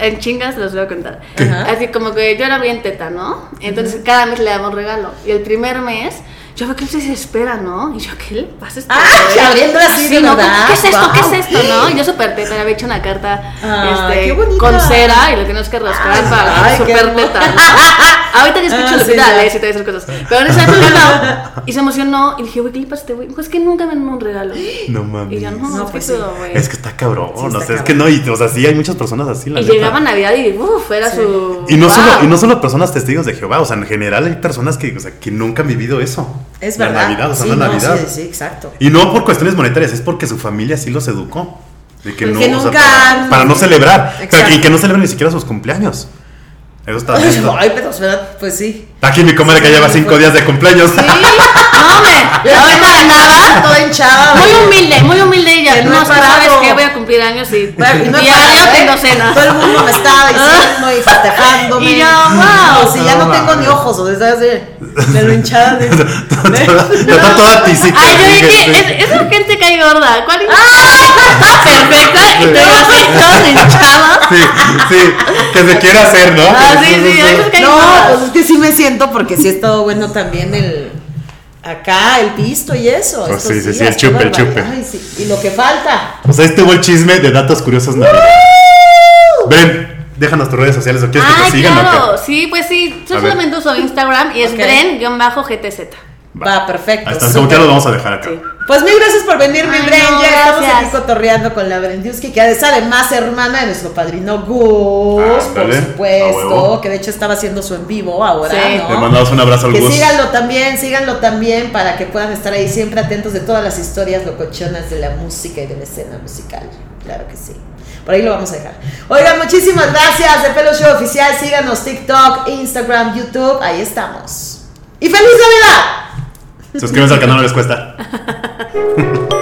en, 0.00 0.18
chingas 0.18 0.56
los 0.56 0.72
voy 0.72 0.80
a 0.80 0.88
contar. 0.88 1.20
Así 1.68 1.88
como 1.88 2.14
que 2.14 2.38
yo 2.38 2.46
era 2.46 2.56
bien 2.58 2.82
teta, 2.82 3.10
¿no? 3.10 3.50
Entonces 3.60 4.00
cada 4.02 4.24
mes 4.24 4.38
le 4.38 4.48
daba 4.48 4.68
un 4.68 4.74
regalo. 4.74 5.10
Y 5.26 5.30
el 5.32 5.40
primer 5.42 5.80
mes, 5.80 6.14
yo 6.58 6.66
veo 6.66 6.74
que 6.74 6.84
él 6.84 6.90
se 6.90 6.96
desespera, 6.98 7.56
¿no? 7.56 7.94
Y 7.94 8.00
yo, 8.00 8.10
¿qué 8.18 8.34
le 8.34 8.42
pasa 8.42 8.80
a 8.80 8.80
este 8.80 8.92
Ah, 9.40 9.48
abriendo 9.50 9.78
así, 9.78 10.08
de 10.08 10.20
¿no? 10.20 10.36
¿Qué 10.36 10.72
es 10.72 10.84
esto? 10.84 10.98
Wow. 11.00 11.12
¿Qué 11.12 11.20
es 11.20 11.46
esto? 11.46 11.58
¿No? 11.68 11.88
Y 11.88 11.96
yo 11.96 12.04
súper 12.04 12.34
teta, 12.34 12.54
le 12.54 12.60
había 12.60 12.74
hecho 12.74 12.86
una 12.86 13.00
carta 13.00 13.54
Ay, 13.62 14.24
este, 14.28 14.58
con 14.58 14.80
cera 14.80 15.32
y 15.32 15.36
lo 15.36 15.44
tienes 15.44 15.68
que 15.68 15.78
rascar 15.78 16.10
Ay, 16.12 16.24
para 16.28 16.76
súper 16.76 17.14
teta. 17.14 17.40
¿no? 17.54 18.40
Ahorita 18.40 18.60
ya 18.60 18.66
escucho 18.66 18.88
Ah, 18.88 18.96
los 18.96 19.06
sí, 19.06 19.12
vitales 19.12 19.52
ya. 19.52 19.56
y 19.58 19.60
todas 19.60 19.76
esas 19.76 19.86
cosas. 19.86 20.24
Pero 20.28 20.40
en 20.42 20.46
esa 20.48 20.62
época 20.64 20.90
no. 21.54 21.62
Y 21.66 21.72
se 21.72 21.78
emocionó 21.80 22.34
y 22.38 22.42
dije, 22.42 22.60
güey, 22.60 22.72
¿qué 22.72 22.80
le 22.80 22.86
pasa 22.86 23.00
a 23.00 23.02
este 23.02 23.14
güey? 23.14 23.28
Pues 23.28 23.48
que 23.48 23.60
nunca 23.60 23.86
me 23.86 23.94
dan 23.94 24.08
un 24.08 24.20
regalo. 24.20 24.54
No 24.88 25.04
mames. 25.04 25.38
Y 25.38 25.40
yo, 25.42 25.50
no, 25.52 25.68
No, 25.68 25.84
es 25.84 25.90
pues 25.90 26.06
que 26.06 26.12
sí. 26.12 26.18
todo, 26.18 26.34
güey. 26.38 26.56
Es 26.56 26.68
que 26.68 26.76
está 26.76 26.96
cabrón, 26.96 27.30
Sí, 27.36 27.42
o 27.44 27.46
está 27.46 27.58
sea, 27.60 27.76
es 27.76 27.82
cabrón. 27.82 27.84
que 27.84 27.94
no, 27.94 28.08
y, 28.08 28.28
o 28.28 28.36
sea, 28.36 28.48
sí 28.48 28.66
hay 28.66 28.74
muchas 28.74 28.96
personas 28.96 29.28
así, 29.28 29.48
la 29.50 29.60
Y 29.60 29.62
neta. 29.64 29.74
llegaba 29.74 30.00
Navidad 30.00 30.34
y 30.34 30.56
uff, 30.58 30.90
era 30.90 31.10
su. 31.14 31.64
Y 31.68 31.76
no, 31.76 31.86
wow. 31.86 31.94
solo, 31.94 32.12
y 32.24 32.26
no 32.26 32.36
solo 32.36 32.60
personas 32.60 32.92
testigos 32.92 33.26
de 33.26 33.34
Jehová, 33.34 33.60
o 33.60 33.64
sea, 33.64 33.76
en 33.76 33.86
general 33.86 34.26
hay 34.26 34.34
personas 34.34 34.76
que, 34.78 34.96
o 34.96 35.00
sea, 35.00 35.12
que 35.20 35.30
nunca 35.30 35.62
han 35.62 35.68
vivido 35.68 36.00
eso. 36.00 36.28
Es 36.60 36.78
la 36.78 36.86
verdad. 36.86 37.02
Navidad, 37.08 37.30
o 37.30 37.34
sea, 37.34 37.44
Sí, 37.44 37.50
la 37.50 37.56
no, 37.56 37.66
Navidad. 37.66 37.98
Sí, 38.00 38.06
sí, 38.14 38.22
exacto. 38.22 38.72
Y 38.78 38.90
no 38.90 39.12
por 39.12 39.24
cuestiones 39.24 39.54
monetarias, 39.54 39.92
es 39.92 40.00
porque 40.00 40.26
su 40.26 40.38
familia 40.38 40.76
sí 40.76 40.90
los 40.90 41.06
educó. 41.08 41.60
De 42.04 42.14
que 42.14 42.26
no, 42.26 42.38
que 42.38 42.46
o 42.54 42.60
sea, 42.60 42.70
nunca 42.70 43.26
para, 43.30 43.44
no 43.44 43.54
celebrar. 43.54 44.12
O 44.14 44.16
sea, 44.16 44.24
Exacto. 44.24 44.54
y 44.54 44.60
que 44.60 44.70
no 44.70 44.78
celebren 44.78 45.02
ni 45.02 45.08
siquiera 45.08 45.30
sus 45.32 45.44
cumpleaños. 45.44 46.08
Eso 46.86 46.96
está 46.96 47.16
bien. 47.18 47.44
Ay, 47.58 47.72
pero 47.74 47.90
¿verdad? 47.90 48.36
pues 48.40 48.56
sí. 48.56 48.88
Aquí 49.02 49.22
mi 49.22 49.34
comadre 49.34 49.60
que 49.62 49.70
lleva 49.70 49.88
cinco 49.88 50.16
días 50.16 50.32
de 50.32 50.44
cumpleaños. 50.44 50.90
Sí, 50.90 50.96
no, 50.96 52.02
me. 52.02 52.17
La 52.44 52.60
Ahorita 52.60 53.04
nada, 53.06 53.62
toda 53.62 53.80
hinchada. 53.80 54.34
Muy 54.34 54.50
humilde, 54.66 55.00
muy 55.02 55.20
humilde 55.20 55.52
ella. 55.52 55.74
Que 55.74 55.82
no 55.84 55.90
No, 55.90 56.02
he 56.02 56.06
¿sabes 56.06 56.48
qué? 56.62 56.72
Voy 56.72 56.82
a 56.82 56.92
cumplir 56.94 57.20
años 57.22 57.48
y 57.52 57.66
Bueno, 57.76 58.04
y 58.04 58.08
no 58.08 58.18
he 58.18 58.20
diario 58.22 58.64
¿eh? 58.64 58.68
tengo 58.74 58.96
cena. 58.96 59.32
Todo 59.34 59.44
el 59.44 59.54
mundo 59.54 59.82
me 59.84 59.90
estaba 59.90 60.28
diciendo 60.28 60.92
y 60.98 61.02
festejándome. 61.02 61.90
Y 61.90 61.98
yo, 61.98 62.06
wow. 62.06 62.84
No, 62.84 62.92
si 62.92 63.04
ya 63.04 63.14
no, 63.16 63.26
No, 63.26 63.32
tengo 63.32 63.54
ni 63.56 63.66
ojos, 63.66 63.98
o 63.98 64.16
sea, 64.16 64.32
así, 64.32 64.46
de 65.12 65.22
lo 65.22 65.32
hinchada. 65.32 65.74
de- 65.74 65.88
Está 67.08 67.36
toda 67.36 67.64
tisita. 67.64 67.98
Ay, 68.00 68.16
yo 68.18 68.24
dije, 68.46 68.64
que- 68.72 68.98
es, 69.02 69.04
esa 69.08 69.18
gente 69.28 69.58
cae 69.58 69.82
gorda. 69.82 70.24
¿Cuál 70.24 70.40
Está 70.42 70.56
perfecta 71.64 72.20
y 72.40 72.44
te 72.44 72.52
veo 72.52 72.74
así 72.74 73.04
todo 73.14 73.48
hinchado. 73.48 74.04
Sí, 74.28 74.36
sí, 74.88 75.14
que 75.52 75.58
se 75.72 75.78
quiere 75.78 75.98
hacer, 76.00 76.32
¿no? 76.34 76.42
Ah, 76.48 76.74
sí, 76.82 76.94
sí, 76.94 77.50
que 77.52 77.60
No, 77.60 77.76
pues 78.08 78.22
es 78.26 78.30
que 78.32 78.42
sí 78.44 78.58
me 78.58 78.72
siento 78.72 79.10
porque 79.10 79.36
sí 79.36 79.48
es 79.48 79.60
todo 79.60 79.82
bueno 79.84 80.10
también 80.10 80.54
el 80.54 80.92
acá 81.62 82.20
el 82.20 82.30
pisto 82.30 82.74
y 82.74 82.88
eso. 82.88 83.24
Pues 83.26 83.42
estos 83.42 83.56
sí, 83.56 83.60
sí, 83.60 83.74
sí, 83.74 83.84
el 83.84 83.96
chupe, 83.96 84.22
el 84.22 84.30
chupe. 84.30 84.60
Ay, 84.60 84.86
sí, 84.88 85.22
Y 85.22 85.24
lo 85.26 85.40
que 85.40 85.50
falta. 85.50 86.20
O 86.26 86.32
sea, 86.32 86.44
este 86.44 86.62
fue 86.62 86.74
el 86.74 86.80
chisme 86.80 87.18
de 87.18 87.30
datos 87.30 87.62
curiosos 87.62 87.96
Navidad. 87.96 88.22
Ven, 89.48 90.06
déjanos 90.16 90.48
tus 90.48 90.58
redes 90.58 90.74
sociales 90.74 91.02
o 91.02 91.10
quieres 91.10 91.30
que 91.30 91.42
te 91.42 91.50
sigan 91.50 91.78
o 91.78 91.80
claro. 91.80 92.12
qué. 92.16 92.18
Sí, 92.24 92.46
pues 92.48 92.66
sí. 92.66 93.04
Yo 93.08 93.20
solamente 93.20 93.56
uso 93.56 93.74
Instagram 93.76 94.36
y 94.36 94.42
es 94.42 94.52
Ok. 94.52 94.58
Bren-GTZ. 94.58 95.88
Va, 96.40 96.66
perfecto. 96.66 97.08
Ahí 97.10 97.16
está, 97.16 97.32
como 97.32 97.48
que 97.48 97.56
lo 97.56 97.66
vamos 97.66 97.86
a 97.86 97.90
dejar 97.92 98.12
acá. 98.14 98.28
Sí. 98.30 98.40
Pues 98.66 98.82
mil 98.82 98.92
gracias 99.00 99.22
por 99.24 99.38
venir, 99.38 99.64
mi 99.66 99.78
Bren. 99.78 100.02
no, 100.10 100.20
ya 100.22 100.28
estamos 100.50 100.64
aquí 100.74 100.84
cotorreando 100.92 101.54
con 101.54 101.68
la 101.70 101.78
Brendiuski, 101.78 102.32
que 102.32 102.50
es 102.50 102.62
además 102.62 103.10
hermana 103.12 103.60
de 103.60 103.66
nuestro 103.66 103.92
padrino 103.94 104.42
Gus, 104.42 105.22
por 105.22 105.62
Ándale, 105.62 105.78
a 105.78 105.82
supuesto, 105.86 106.80
que 106.82 106.90
de 106.90 106.96
hecho 106.96 107.10
estaba 107.10 107.32
haciendo 107.32 107.62
su 107.62 107.74
en 107.74 107.86
vivo 107.86 108.22
ahora, 108.22 108.50
Sí. 108.50 108.76
¿no? 108.76 108.90
Le 108.90 108.96
mandamos 108.98 109.30
un 109.30 109.40
abrazo 109.40 109.66
al 109.68 109.72
Que 109.72 109.80
Gus. 109.80 109.94
síganlo 109.94 110.28
también, 110.28 110.76
síganlo 110.76 111.16
también 111.16 111.72
para 111.72 111.96
que 111.96 112.04
puedan 112.04 112.30
estar 112.30 112.52
ahí 112.52 112.68
siempre 112.68 113.00
atentos 113.00 113.32
de 113.32 113.40
todas 113.40 113.64
las 113.64 113.78
historias 113.78 114.26
locochonas 114.26 114.90
de 114.90 114.98
la 115.00 115.10
música 115.10 115.62
y 115.62 115.66
de 115.66 115.76
la 115.76 115.84
escena 115.84 116.18
musical. 116.18 116.68
Claro 117.04 117.26
que 117.26 117.36
sí. 117.36 117.56
Por 118.04 118.14
ahí 118.14 118.22
lo 118.22 118.32
vamos 118.32 118.50
a 118.52 118.56
dejar. 118.56 118.74
Oigan, 119.08 119.38
muchísimas 119.38 119.90
gracias 119.92 120.42
de 120.42 120.50
Pelo 120.50 120.74
Show 120.74 120.94
Oficial. 120.94 121.34
Síganos 121.40 121.84
TikTok, 121.84 122.48
Instagram, 122.48 123.16
YouTube. 123.16 123.60
Ahí 123.62 123.80
estamos. 123.80 124.60
¡Y 125.00 125.08
feliz 125.08 125.30
Navidad! 125.32 126.07
Suscríbanse 126.76 127.14
al 127.14 127.20
canal, 127.20 127.36
no 127.36 127.42
les 127.42 127.52
cuesta. 127.52 127.96